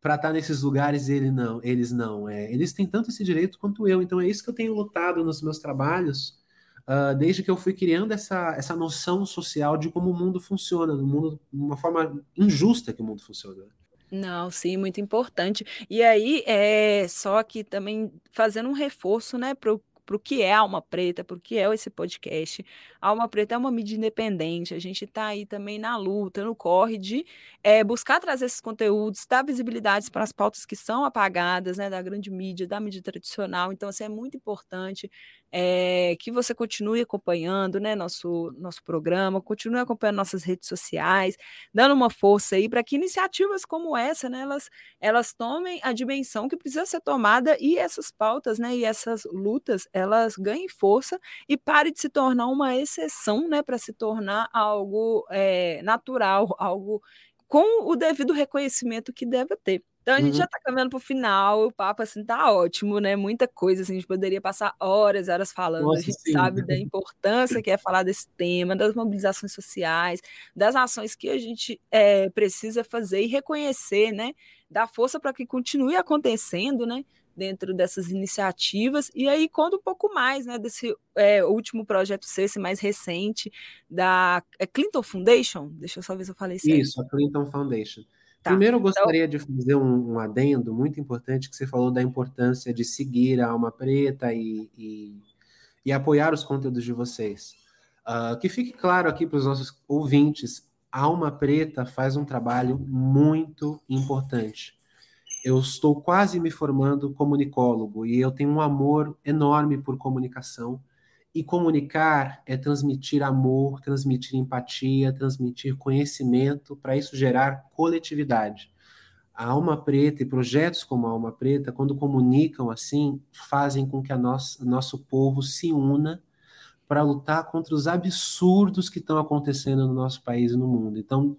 para 0.00 0.16
estar 0.16 0.28
tá 0.28 0.34
nesses 0.34 0.62
lugares 0.62 1.08
ele 1.08 1.30
não, 1.30 1.60
eles 1.62 1.90
não. 1.90 2.28
É, 2.28 2.52
eles 2.52 2.74
têm 2.74 2.86
tanto 2.86 3.08
esse 3.10 3.24
direito 3.24 3.58
quanto 3.58 3.88
eu. 3.88 4.02
Então 4.02 4.20
é 4.20 4.28
isso 4.28 4.44
que 4.44 4.50
eu 4.50 4.54
tenho 4.54 4.74
lutado 4.74 5.24
nos 5.24 5.40
meus 5.40 5.58
trabalhos 5.58 6.43
uh, 6.88 7.16
desde 7.16 7.42
que 7.42 7.50
eu 7.50 7.56
fui 7.56 7.72
criando 7.72 8.12
essa, 8.12 8.54
essa 8.56 8.74
noção 8.74 9.24
social 9.26 9.76
de 9.76 9.90
como 9.90 10.10
o 10.10 10.14
mundo 10.14 10.40
funciona, 10.40 10.94
no 10.94 11.06
mundo, 11.06 11.40
uma 11.52 11.76
forma 11.76 12.22
injusta 12.36 12.92
que 12.92 13.02
o 13.02 13.04
mundo 13.04 13.22
funciona. 13.22 13.64
Não, 14.10 14.50
sim, 14.50 14.76
muito 14.76 15.00
importante. 15.00 15.66
E 15.90 16.02
aí, 16.02 16.42
é 16.46 17.06
só 17.08 17.42
que 17.42 17.64
também 17.64 18.12
fazendo 18.30 18.68
um 18.68 18.72
reforço, 18.72 19.36
né, 19.36 19.54
para 19.54 19.74
o 19.74 19.80
para 20.04 20.16
o 20.16 20.18
que 20.18 20.42
é 20.42 20.52
Alma 20.52 20.82
Preta, 20.82 21.24
para 21.24 21.36
o 21.36 21.40
que 21.40 21.58
é 21.58 21.72
esse 21.72 21.90
podcast. 21.90 22.64
Alma 23.00 23.28
Preta 23.28 23.54
é 23.54 23.58
uma 23.58 23.70
mídia 23.70 23.96
independente, 23.96 24.74
a 24.74 24.78
gente 24.78 25.04
está 25.04 25.26
aí 25.26 25.46
também 25.46 25.78
na 25.78 25.96
luta, 25.96 26.44
no 26.44 26.54
corre 26.54 26.98
de 26.98 27.24
é, 27.62 27.82
buscar 27.82 28.20
trazer 28.20 28.46
esses 28.46 28.60
conteúdos, 28.60 29.26
dar 29.26 29.44
visibilidade 29.44 30.10
para 30.10 30.22
as 30.22 30.32
pautas 30.32 30.66
que 30.66 30.76
são 30.76 31.04
apagadas, 31.04 31.78
né, 31.78 31.88
da 31.88 32.00
grande 32.02 32.30
mídia, 32.30 32.66
da 32.66 32.80
mídia 32.80 33.02
tradicional. 33.02 33.72
Então, 33.72 33.88
assim, 33.88 34.04
é 34.04 34.08
muito 34.08 34.36
importante 34.36 35.10
é, 35.56 36.16
que 36.18 36.32
você 36.32 36.52
continue 36.52 37.00
acompanhando 37.00 37.78
né, 37.78 37.94
nosso, 37.94 38.52
nosso 38.58 38.82
programa, 38.82 39.40
continue 39.40 39.78
acompanhando 39.78 40.16
nossas 40.16 40.42
redes 40.42 40.66
sociais, 40.68 41.36
dando 41.72 41.94
uma 41.94 42.10
força 42.10 42.56
aí 42.56 42.68
para 42.68 42.82
que 42.82 42.96
iniciativas 42.96 43.64
como 43.64 43.96
essa, 43.96 44.28
né, 44.28 44.40
elas, 44.40 44.68
elas 45.00 45.32
tomem 45.32 45.78
a 45.84 45.92
dimensão 45.92 46.48
que 46.48 46.56
precisa 46.56 46.84
ser 46.84 47.00
tomada 47.00 47.56
e 47.60 47.78
essas 47.78 48.10
pautas, 48.10 48.58
né, 48.58 48.74
e 48.76 48.84
essas 48.84 49.22
lutas, 49.32 49.86
elas 49.92 50.34
ganhem 50.36 50.68
força 50.68 51.20
e 51.48 51.56
pare 51.56 51.92
de 51.92 52.00
se 52.00 52.08
tornar 52.08 52.48
uma 52.48 52.74
exceção, 52.74 53.46
né, 53.48 53.62
para 53.62 53.78
se 53.78 53.92
tornar 53.92 54.48
algo 54.52 55.24
é, 55.30 55.80
natural, 55.82 56.48
algo 56.58 57.00
com 57.46 57.88
o 57.88 57.94
devido 57.94 58.32
reconhecimento 58.32 59.12
que 59.12 59.24
deve 59.24 59.56
ter. 59.62 59.84
Então 60.04 60.14
a 60.14 60.20
gente 60.20 60.32
uhum. 60.32 60.38
já 60.38 60.44
está 60.44 60.60
caminhando 60.60 60.90
para 60.90 60.98
o 60.98 61.00
final, 61.00 61.66
o 61.66 61.72
papo 61.72 62.02
assim 62.02 62.22
tá 62.22 62.52
ótimo, 62.52 63.00
né? 63.00 63.16
Muita 63.16 63.48
coisa, 63.48 63.80
assim, 63.80 63.92
a 63.92 63.94
gente 63.94 64.06
poderia 64.06 64.38
passar 64.38 64.74
horas, 64.78 65.30
horas 65.30 65.50
falando. 65.50 65.84
Nossa, 65.84 66.00
a 66.00 66.02
gente 66.02 66.20
sim. 66.20 66.32
sabe 66.32 66.62
da 66.62 66.76
importância 66.76 67.62
que 67.62 67.70
é 67.70 67.78
falar 67.78 68.02
desse 68.02 68.28
tema, 68.36 68.76
das 68.76 68.94
mobilizações 68.94 69.54
sociais, 69.54 70.20
das 70.54 70.76
ações 70.76 71.14
que 71.14 71.30
a 71.30 71.38
gente 71.38 71.80
é, 71.90 72.28
precisa 72.28 72.84
fazer 72.84 73.22
e 73.22 73.26
reconhecer, 73.26 74.12
né? 74.12 74.34
Dar 74.70 74.86
força 74.86 75.18
para 75.18 75.32
que 75.32 75.46
continue 75.46 75.96
acontecendo, 75.96 76.84
né? 76.84 77.02
Dentro 77.34 77.72
dessas 77.72 78.10
iniciativas, 78.10 79.10
e 79.14 79.26
aí 79.26 79.48
conta 79.48 79.76
um 79.76 79.82
pouco 79.82 80.12
mais 80.12 80.46
né, 80.46 80.56
desse 80.56 80.94
é, 81.16 81.44
último 81.44 81.84
projeto 81.84 82.26
seu, 82.26 82.44
esse 82.44 82.60
mais 82.60 82.78
recente, 82.78 83.50
da 83.90 84.40
é 84.58 84.66
Clinton 84.66 85.02
Foundation. 85.02 85.68
Deixa 85.72 85.98
eu 85.98 86.02
só 86.02 86.14
ver 86.14 86.26
se 86.26 86.30
eu 86.30 86.36
falei 86.36 86.58
isso. 86.58 86.70
Isso, 86.70 87.00
a 87.00 87.08
Clinton 87.08 87.50
Foundation. 87.50 88.02
Tá. 88.44 88.50
Primeiro, 88.50 88.76
eu 88.76 88.80
então 88.80 88.92
gostaria 88.92 89.24
então... 89.24 89.38
de 89.38 89.56
fazer 89.56 89.74
um, 89.74 90.12
um, 90.12 90.18
adendo 90.18 90.74
muito 90.74 91.00
importante 91.00 91.48
que 91.48 91.56
você 91.56 91.66
falou 91.66 91.90
da 91.90 92.02
importância 92.02 92.74
de 92.74 92.84
seguir 92.84 93.40
a 93.40 93.48
Alma 93.48 93.72
Preta 93.72 94.34
e, 94.34 94.70
e, 94.76 95.18
e 95.86 95.90
apoiar 95.90 96.34
os 96.34 96.44
conteúdos 96.44 96.84
de 96.84 96.92
vocês. 96.92 97.54
Uh, 98.06 98.38
que 98.38 98.50
fique 98.50 98.70
claro 98.70 99.08
aqui 99.08 99.26
para 99.26 99.38
os 99.38 99.46
nossos 99.46 99.74
ouvintes, 99.88 100.68
a 100.92 101.00
Alma 101.00 101.32
Preta 101.32 101.86
faz 101.86 102.18
um 102.18 102.24
trabalho 102.24 102.78
muito 102.78 103.80
importante. 103.88 104.74
Eu 105.42 105.58
estou 105.58 105.98
quase 106.02 106.38
me 106.38 106.50
formando 106.50 107.14
comunicólogo 107.14 108.04
e 108.04 108.20
eu 108.20 108.30
tenho 108.30 108.50
um 108.50 108.60
amor 108.60 109.16
enorme 109.24 109.78
por 109.78 109.96
comunicação. 109.96 110.78
E 111.34 111.42
comunicar 111.42 112.42
é 112.46 112.56
transmitir 112.56 113.22
amor, 113.22 113.80
transmitir 113.80 114.38
empatia, 114.38 115.12
transmitir 115.12 115.76
conhecimento, 115.76 116.76
para 116.76 116.96
isso 116.96 117.16
gerar 117.16 117.64
coletividade. 117.74 118.72
A 119.34 119.46
Alma 119.46 119.76
Preta 119.76 120.22
e 120.22 120.26
projetos 120.26 120.84
como 120.84 121.08
a 121.08 121.10
Alma 121.10 121.32
Preta, 121.32 121.72
quando 121.72 121.96
comunicam 121.96 122.70
assim, 122.70 123.20
fazem 123.32 123.84
com 123.84 124.00
que 124.00 124.12
a 124.12 124.16
nosso, 124.16 124.64
nosso 124.64 124.98
povo 124.98 125.42
se 125.42 125.72
una 125.72 126.22
para 126.86 127.02
lutar 127.02 127.50
contra 127.50 127.74
os 127.74 127.88
absurdos 127.88 128.88
que 128.88 129.00
estão 129.00 129.18
acontecendo 129.18 129.88
no 129.88 129.94
nosso 129.94 130.22
país 130.22 130.52
e 130.52 130.56
no 130.56 130.68
mundo. 130.68 130.98
Então, 130.98 131.36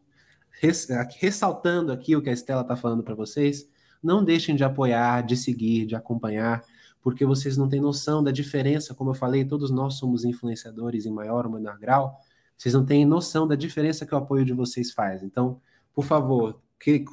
ressaltando 1.20 1.92
aqui 1.92 2.16
o 2.16 2.22
que 2.22 2.30
a 2.30 2.34
Estela 2.34 2.62
está 2.62 2.76
falando 2.76 3.04
para 3.04 3.16
vocês, 3.16 3.70
não 4.04 4.24
deixem 4.24 4.56
de 4.56 4.64
apoiar, 4.64 5.22
de 5.22 5.38
seguir, 5.38 5.86
de 5.86 5.96
acompanhar 5.96 6.64
porque 7.06 7.24
vocês 7.24 7.56
não 7.56 7.70
têm 7.70 7.80
noção 7.80 8.24
da 8.24 8.32
diferença, 8.32 8.96
como 8.96 9.12
eu 9.12 9.13
falei, 9.13 9.46
todos 9.46 9.70
nós 9.70 9.94
somos 9.94 10.26
influenciadores 10.26 11.06
em 11.06 11.12
maior 11.12 11.46
ou 11.46 11.52
menor 11.52 11.78
grau, 11.78 12.20
vocês 12.58 12.74
não 12.74 12.84
têm 12.84 13.06
noção 13.06 13.48
da 13.48 13.54
diferença 13.54 14.08
que 14.08 14.15
o 14.15 14.18
apoio 14.18 14.44
de 14.44 14.54
vocês 14.54 14.91
faz. 14.91 15.22
Então, 15.22 15.62
por 15.94 16.04
favor, 16.04 16.60
que, 16.80 17.06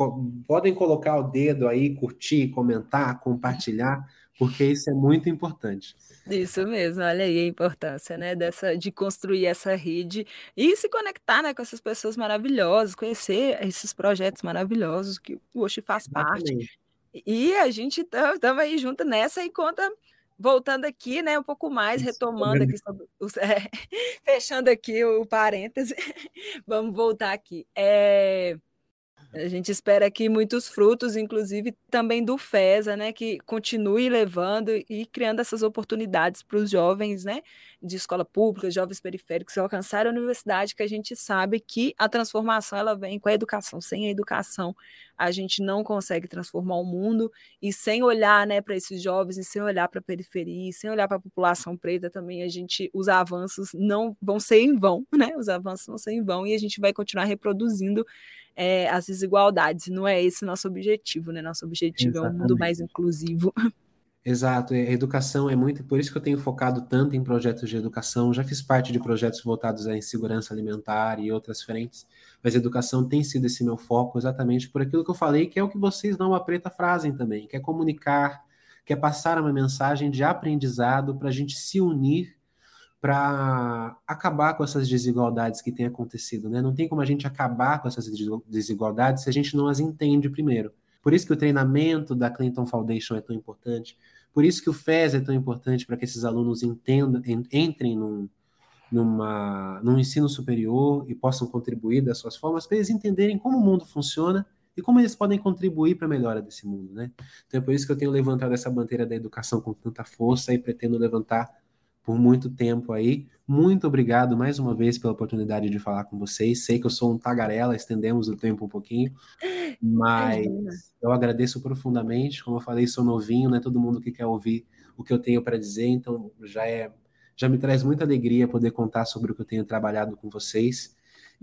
podem 0.46 0.74
colocar 0.74 1.18
o 1.18 1.24
dedo 1.24 1.68
aí, 1.68 1.94
curtir, 1.94 2.48
comentar, 2.48 3.20
compartilhar, 3.20 4.02
porque 4.38 4.64
isso 4.64 4.88
é 4.88 4.94
muito 4.94 5.28
importante. 5.28 5.94
Isso 6.26 6.66
mesmo, 6.66 7.02
olha 7.02 7.24
aí 7.24 7.40
a 7.40 7.46
importância, 7.46 8.16
né, 8.16 8.34
dessa 8.34 8.74
de 8.74 8.90
construir 8.90 9.44
essa 9.44 9.74
rede 9.74 10.26
e 10.56 10.74
se 10.74 10.88
conectar, 10.88 11.42
né, 11.42 11.52
com 11.52 11.60
essas 11.60 11.82
pessoas 11.82 12.16
maravilhosas, 12.16 12.94
conhecer 12.94 13.58
esses 13.62 13.92
projetos 13.92 14.40
maravilhosos 14.40 15.18
que 15.18 15.38
o 15.52 15.60
Oxi 15.60 15.82
faz 15.82 16.06
Exatamente. 16.08 16.50
parte. 16.50 16.81
E 17.14 17.54
a 17.56 17.70
gente 17.70 18.00
estava 18.00 18.38
tá, 18.38 18.58
aí 18.60 18.78
junto 18.78 19.04
nessa 19.04 19.44
e 19.44 19.50
conta, 19.50 19.90
voltando 20.38 20.84
aqui, 20.86 21.22
né, 21.22 21.38
um 21.38 21.42
pouco 21.42 21.70
mais, 21.70 22.02
retomando 22.02 22.64
aqui, 22.64 22.76
sobre, 22.78 23.06
é, 23.40 23.70
fechando 24.24 24.70
aqui 24.70 25.04
o 25.04 25.26
parêntese, 25.26 25.94
vamos 26.66 26.94
voltar 26.94 27.32
aqui. 27.32 27.66
É, 27.76 28.56
a 29.34 29.48
gente 29.48 29.72
espera 29.72 30.04
aqui 30.06 30.28
muitos 30.28 30.68
frutos, 30.68 31.16
inclusive 31.16 31.74
também 31.90 32.22
do 32.22 32.36
FESA, 32.36 32.94
né, 32.96 33.12
que 33.14 33.38
continue 33.46 34.08
levando 34.10 34.70
e 34.90 35.06
criando 35.06 35.40
essas 35.40 35.62
oportunidades 35.62 36.42
para 36.42 36.58
os 36.58 36.70
jovens, 36.70 37.24
né, 37.24 37.40
de 37.82 37.96
escola 37.96 38.26
pública, 38.26 38.70
jovens 38.70 39.00
periféricos, 39.00 39.56
alcançarem 39.56 40.10
a 40.10 40.14
universidade, 40.14 40.74
que 40.74 40.82
a 40.82 40.86
gente 40.86 41.16
sabe 41.16 41.60
que 41.60 41.94
a 41.96 42.10
transformação 42.10 42.78
ela 42.78 42.94
vem 42.94 43.18
com 43.18 43.28
a 43.30 43.32
educação. 43.32 43.80
Sem 43.80 44.06
a 44.06 44.10
educação, 44.10 44.76
a 45.16 45.30
gente 45.30 45.62
não 45.62 45.82
consegue 45.82 46.28
transformar 46.28 46.76
o 46.76 46.84
mundo 46.84 47.32
e 47.60 47.72
sem 47.72 48.02
olhar, 48.02 48.46
né, 48.46 48.60
para 48.60 48.76
esses 48.76 49.02
jovens 49.02 49.38
e 49.38 49.44
sem 49.44 49.62
olhar 49.62 49.88
para 49.88 50.00
a 50.00 50.02
periferia, 50.02 50.70
sem 50.72 50.90
olhar 50.90 51.08
para 51.08 51.16
a 51.16 51.20
população 51.20 51.74
preta 51.76 52.10
também, 52.10 52.42
a 52.42 52.48
gente 52.48 52.90
os 52.92 53.08
avanços 53.08 53.70
não 53.72 54.14
vão 54.20 54.38
ser 54.38 54.60
em 54.60 54.78
vão, 54.78 55.06
né? 55.16 55.32
Os 55.38 55.48
avanços 55.48 55.86
vão 55.86 55.96
ser 55.98 56.12
em 56.12 56.22
vão 56.22 56.46
e 56.46 56.54
a 56.54 56.58
gente 56.58 56.80
vai 56.80 56.92
continuar 56.92 57.24
reproduzindo 57.24 58.04
é, 58.56 58.88
as 58.88 59.06
desigualdades. 59.06 59.88
Não 59.88 60.06
é 60.06 60.22
esse 60.22 60.44
nosso 60.44 60.68
objetivo, 60.68 61.32
né? 61.32 61.42
Nosso 61.42 61.64
objetivo 61.64 62.10
Exatamente. 62.10 62.32
é 62.32 62.36
um 62.36 62.40
mundo 62.40 62.58
mais 62.58 62.80
inclusivo. 62.80 63.52
Exato, 64.24 64.72
a 64.72 64.76
educação 64.76 65.50
é 65.50 65.56
muito, 65.56 65.82
por 65.82 65.98
isso 65.98 66.12
que 66.12 66.16
eu 66.16 66.22
tenho 66.22 66.38
focado 66.38 66.82
tanto 66.82 67.16
em 67.16 67.24
projetos 67.24 67.68
de 67.68 67.76
educação, 67.76 68.32
já 68.32 68.44
fiz 68.44 68.62
parte 68.62 68.92
de 68.92 69.00
projetos 69.00 69.42
voltados 69.42 69.88
à 69.88 69.96
insegurança 69.96 70.54
alimentar 70.54 71.18
e 71.18 71.32
outras 71.32 71.60
frentes, 71.60 72.06
mas 72.40 72.54
a 72.54 72.58
educação 72.58 73.04
tem 73.08 73.24
sido 73.24 73.46
esse 73.46 73.64
meu 73.64 73.76
foco 73.76 74.16
exatamente 74.16 74.68
por 74.68 74.80
aquilo 74.80 75.04
que 75.04 75.10
eu 75.10 75.14
falei, 75.14 75.48
que 75.48 75.58
é 75.58 75.62
o 75.64 75.68
que 75.68 75.76
vocês 75.76 76.16
não 76.16 76.34
a 76.34 76.40
preta 76.40 76.70
também, 77.18 77.48
que 77.48 77.56
é 77.56 77.60
comunicar, 77.60 78.44
que 78.84 78.92
é 78.92 78.96
passar 78.96 79.40
uma 79.40 79.52
mensagem 79.52 80.08
de 80.08 80.22
aprendizado 80.22 81.16
para 81.16 81.28
a 81.28 81.32
gente 81.32 81.56
se 81.56 81.80
unir 81.80 82.36
para 83.02 83.98
acabar 84.06 84.54
com 84.54 84.62
essas 84.62 84.88
desigualdades 84.88 85.60
que 85.60 85.72
têm 85.72 85.86
acontecido, 85.86 86.48
né? 86.48 86.62
Não 86.62 86.72
tem 86.72 86.88
como 86.88 87.00
a 87.00 87.04
gente 87.04 87.26
acabar 87.26 87.82
com 87.82 87.88
essas 87.88 88.08
desigualdades 88.46 89.24
se 89.24 89.28
a 89.28 89.32
gente 89.32 89.56
não 89.56 89.66
as 89.66 89.80
entende 89.80 90.30
primeiro. 90.30 90.72
Por 91.02 91.12
isso 91.12 91.26
que 91.26 91.32
o 91.32 91.36
treinamento 91.36 92.14
da 92.14 92.30
Clinton 92.30 92.64
Foundation 92.64 93.16
é 93.16 93.20
tão 93.20 93.34
importante, 93.34 93.98
por 94.32 94.44
isso 94.44 94.62
que 94.62 94.70
o 94.70 94.72
FES 94.72 95.14
é 95.14 95.20
tão 95.20 95.34
importante 95.34 95.84
para 95.84 95.96
que 95.96 96.04
esses 96.04 96.24
alunos 96.24 96.62
entendam, 96.62 97.20
entrem 97.52 97.98
num, 97.98 98.28
numa, 98.90 99.80
num 99.82 99.98
ensino 99.98 100.28
superior 100.28 101.04
e 101.08 101.14
possam 101.16 101.48
contribuir 101.48 102.02
das 102.02 102.18
suas 102.18 102.36
formas, 102.36 102.68
para 102.68 102.76
eles 102.76 102.88
entenderem 102.88 103.36
como 103.36 103.58
o 103.58 103.60
mundo 103.60 103.84
funciona 103.84 104.46
e 104.76 104.80
como 104.80 105.00
eles 105.00 105.16
podem 105.16 105.40
contribuir 105.40 105.96
para 105.96 106.06
a 106.06 106.08
melhora 106.08 106.40
desse 106.40 106.68
mundo, 106.68 106.94
né? 106.94 107.10
Então 107.48 107.60
é 107.60 107.64
por 107.64 107.74
isso 107.74 107.84
que 107.84 107.90
eu 107.90 107.98
tenho 107.98 108.12
levantado 108.12 108.54
essa 108.54 108.70
bandeira 108.70 109.04
da 109.04 109.16
educação 109.16 109.60
com 109.60 109.74
tanta 109.74 110.04
força 110.04 110.54
e 110.54 110.58
pretendo 110.58 110.96
levantar 110.96 111.50
por 112.02 112.18
muito 112.18 112.50
tempo 112.50 112.92
aí. 112.92 113.26
Muito 113.46 113.86
obrigado 113.86 114.36
mais 114.36 114.58
uma 114.58 114.74
vez 114.74 114.98
pela 114.98 115.12
oportunidade 115.12 115.68
de 115.68 115.78
falar 115.78 116.04
com 116.04 116.18
vocês. 116.18 116.64
Sei 116.64 116.78
que 116.78 116.86
eu 116.86 116.90
sou 116.90 117.12
um 117.12 117.18
tagarela, 117.18 117.76
estendemos 117.76 118.28
o 118.28 118.36
tempo 118.36 118.64
um 118.64 118.68
pouquinho, 118.68 119.12
mas 119.80 120.46
eu 121.02 121.12
agradeço 121.12 121.60
profundamente. 121.60 122.42
Como 122.42 122.56
eu 122.56 122.60
falei, 122.60 122.86
sou 122.86 123.04
novinho, 123.04 123.50
não 123.50 123.56
é 123.56 123.60
todo 123.60 123.80
mundo 123.80 124.00
que 124.00 124.10
quer 124.10 124.26
ouvir 124.26 124.66
o 124.96 125.04
que 125.04 125.12
eu 125.12 125.18
tenho 125.18 125.42
para 125.42 125.58
dizer, 125.58 125.86
então 125.86 126.30
já 126.42 126.66
é 126.66 126.92
já 127.34 127.48
me 127.48 127.58
traz 127.58 127.82
muita 127.82 128.04
alegria 128.04 128.46
poder 128.46 128.70
contar 128.72 129.04
sobre 129.06 129.32
o 129.32 129.34
que 129.34 129.40
eu 129.40 129.46
tenho 129.46 129.64
trabalhado 129.64 130.16
com 130.16 130.28
vocês. 130.28 130.94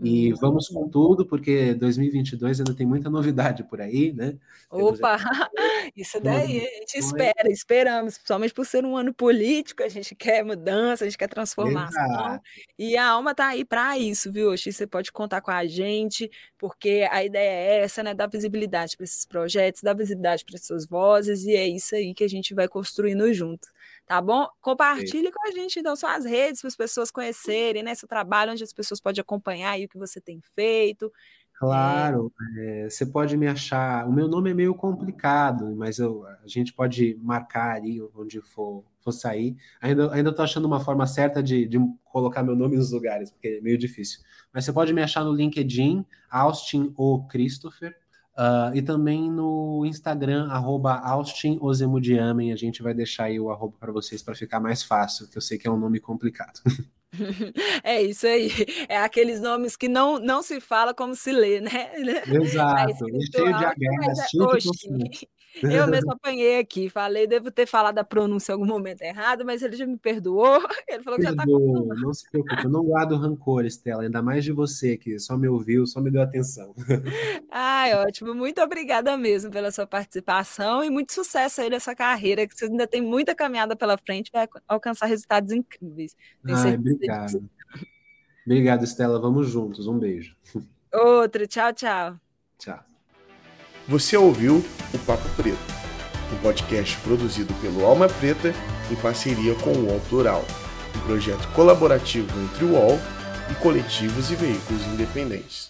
E 0.01 0.31
vamos 0.33 0.69
com 0.69 0.88
tudo, 0.88 1.25
porque 1.25 1.73
2022 1.73 2.59
ainda 2.59 2.73
tem 2.73 2.88
muita 2.88 3.09
novidade 3.09 3.63
por 3.63 3.81
aí, 3.81 4.13
né? 4.13 4.35
Opa, 4.69 5.17
isso 5.95 6.21
daí 6.21 6.59
a 6.59 6.79
gente 6.79 6.97
espera, 6.97 7.51
esperamos, 7.51 8.13
principalmente 8.13 8.53
por 8.53 8.65
ser 8.65 8.85
um 8.85 8.95
ano 8.95 9.13
político, 9.13 9.83
a 9.83 9.89
gente 9.89 10.15
quer 10.15 10.43
mudança, 10.43 11.03
a 11.03 11.07
gente 11.07 11.17
quer 11.17 11.27
transformação. 11.27 12.05
Exato. 12.05 12.43
E 12.77 12.95
a 12.95 13.07
alma 13.07 13.35
tá 13.35 13.47
aí 13.47 13.65
para 13.65 13.97
isso, 13.97 14.31
viu? 14.31 14.51
Oxi, 14.51 14.71
você 14.71 14.88
pode 14.88 15.12
contar 15.12 15.41
com 15.41 15.51
a 15.51 15.65
gente, 15.65 16.31
porque 16.57 17.05
a 17.12 17.23
ideia 17.23 17.49
é 17.49 17.83
essa, 17.83 18.01
né? 18.01 18.13
Dar 18.13 18.27
visibilidade 18.27 18.95
para 18.95 19.03
esses 19.03 19.25
projetos, 19.25 19.81
dar 19.81 19.93
visibilidade 19.93 20.45
para 20.45 20.55
essas 20.55 20.85
vozes, 20.85 21.43
e 21.43 21.55
é 21.55 21.67
isso 21.67 21.93
aí 21.93 22.13
que 22.13 22.23
a 22.23 22.29
gente 22.29 22.53
vai 22.53 22.69
construindo 22.69 23.31
junto 23.33 23.67
tá 24.09 24.19
bom? 24.19 24.47
Compartilhe 24.59 25.27
Sim. 25.27 25.31
com 25.31 25.47
a 25.47 25.51
gente, 25.51 25.79
então, 25.79 25.95
suas 25.95 26.25
redes, 26.25 26.61
para 26.61 26.67
as 26.67 26.75
pessoas 26.75 27.11
conhecerem, 27.11 27.83
né? 27.83 27.93
Seu 27.93 28.09
trabalho, 28.09 28.51
onde 28.51 28.63
as 28.63 28.73
pessoas 28.73 28.99
podem 28.99 29.21
acompanhar 29.21 29.73
aí 29.73 29.85
o 29.85 29.87
que 29.87 29.99
você 29.99 30.19
tem 30.19 30.41
feito. 30.55 31.13
Claro, 31.53 32.33
é... 32.57 32.85
É, 32.85 32.89
você 32.89 33.05
pode 33.05 33.37
me 33.37 33.45
achar. 33.45 34.07
O 34.07 34.11
meu 34.11 34.27
nome 34.27 34.49
é 34.49 34.53
meio 34.55 34.73
complicado, 34.73 35.75
mas 35.75 35.99
eu, 35.99 36.25
a 36.25 36.47
gente 36.47 36.73
pode 36.73 37.19
marcar 37.21 37.75
ali 37.75 38.01
onde 38.15 38.41
for, 38.41 38.83
for 38.99 39.11
sair. 39.11 39.55
Ainda, 39.79 40.11
ainda 40.11 40.33
tô 40.33 40.41
achando 40.41 40.65
uma 40.65 40.79
forma 40.79 41.05
certa 41.05 41.43
de, 41.43 41.67
de 41.67 41.77
colocar 42.05 42.41
meu 42.41 42.55
nome 42.55 42.77
nos 42.77 42.91
lugares, 42.91 43.29
porque 43.29 43.59
é 43.59 43.61
meio 43.61 43.77
difícil. 43.77 44.21
Mas 44.51 44.65
você 44.65 44.73
pode 44.73 44.91
me 44.91 45.03
achar 45.03 45.23
no 45.23 45.33
LinkedIn, 45.33 46.03
Austin 46.31 46.91
ou 46.97 47.27
Christopher. 47.27 47.95
Uh, 48.39 48.73
e 48.73 48.82
também 48.82 49.30
no 49.30 49.86
Instagram, 49.86 50.47
arroba 50.49 50.93
Austin 50.93 51.58
Ozemudiamen. 51.60 52.54
A 52.54 52.56
gente 52.56 52.82
vai 52.82 52.93
deixar 52.93 53.25
aí 53.25 53.38
o 53.38 53.52
arroba 53.52 53.75
para 53.78 53.91
vocês 53.91 54.23
para 54.23 54.34
ficar 54.34 54.62
mais 54.62 54.82
fácil, 54.82 55.28
que 55.28 55.38
eu 55.38 55.41
sei 55.41 55.58
que 55.58 55.67
é 55.67 55.71
um 55.71 55.78
nome 55.78 55.99
complicado. 55.99 56.62
É 57.84 58.04
isso 58.04 58.28
aí. 58.28 58.52
É 58.88 58.97
aqueles 58.97 59.41
nomes 59.41 59.75
que 59.75 59.88
não, 59.88 60.19
não 60.19 60.43
se 60.43 60.62
fala 60.62 60.93
como 60.93 61.15
se 61.15 61.32
lê, 61.32 61.60
né? 61.60 61.91
Exato. 62.28 62.91
É 62.91 63.19
cheio 63.36 63.58
de 63.58 63.65
H, 63.65 63.75
cheio 64.30 64.58
de 64.58 65.28
eu 65.63 65.88
mesmo 65.88 66.12
apanhei 66.13 66.59
aqui, 66.59 66.89
falei, 66.89 67.27
devo 67.27 67.51
ter 67.51 67.65
falado 67.65 67.97
a 67.97 68.03
pronúncia 68.03 68.51
em 68.51 68.53
algum 68.53 68.65
momento 68.65 69.01
errado, 69.01 69.45
mas 69.45 69.62
ele 69.62 69.75
já 69.75 69.85
me 69.85 69.97
perdoou. 69.97 70.59
Ele 70.89 71.03
falou 71.03 71.19
Perdoa, 71.19 71.35
que 71.35 71.38
já 71.38 71.95
tá 71.95 72.01
Não 72.01 72.13
se 72.13 72.29
preocupe, 72.29 72.63
eu 72.63 72.69
não 72.69 72.83
guardo 72.83 73.15
rancor, 73.15 73.65
Estela, 73.65 74.03
ainda 74.03 74.21
mais 74.21 74.43
de 74.43 74.51
você 74.51 74.97
que 74.97 75.19
só 75.19 75.38
me 75.38 75.47
ouviu, 75.47 75.85
só 75.85 76.01
me 76.01 76.09
deu 76.09 76.21
atenção. 76.21 76.73
Ai, 77.51 77.93
ótimo. 77.95 78.33
Muito 78.33 78.62
obrigada 78.62 79.15
mesmo 79.17 79.51
pela 79.51 79.71
sua 79.71 79.85
participação 79.85 80.83
e 80.83 80.89
muito 80.89 81.13
sucesso 81.13 81.62
aí 81.62 81.69
nessa 81.69 81.95
carreira, 81.95 82.47
que 82.47 82.55
você 82.55 82.65
ainda 82.65 82.88
tem 82.88 83.01
muita 83.01 83.35
caminhada 83.35 83.75
pela 83.75 83.97
frente, 83.97 84.31
vai 84.31 84.47
alcançar 84.67 85.05
resultados 85.05 85.51
incríveis. 85.51 86.15
Tenho 86.43 86.57
Ai, 86.57 86.75
obrigado. 86.75 87.49
Obrigado, 88.45 88.83
Estela. 88.83 89.19
Vamos 89.19 89.47
juntos. 89.47 89.88
Um 89.88 89.99
beijo. 89.99 90.35
Outro. 90.91 91.45
Tchau, 91.47 91.71
tchau. 91.73 92.19
Tchau. 92.57 92.88
Você 93.89 94.15
ouviu 94.15 94.63
o 94.93 94.97
Papo 94.99 95.28
Preto, 95.30 95.58
um 96.32 96.38
podcast 96.43 96.95
produzido 96.97 97.52
pelo 97.56 97.84
Alma 97.84 98.08
Preta 98.08 98.54
em 98.91 98.95
parceria 98.95 99.56
com 99.56 99.71
o 99.71 99.88
UOL 99.88 99.99
Plural, 100.02 100.45
um 100.95 100.99
projeto 101.08 101.47
colaborativo 101.54 102.30
entre 102.39 102.65
o 102.65 102.73
UOL 102.73 102.99
e 103.49 103.56
coletivos 103.56 104.30
e 104.30 104.36
veículos 104.36 104.86
independentes. 104.93 105.68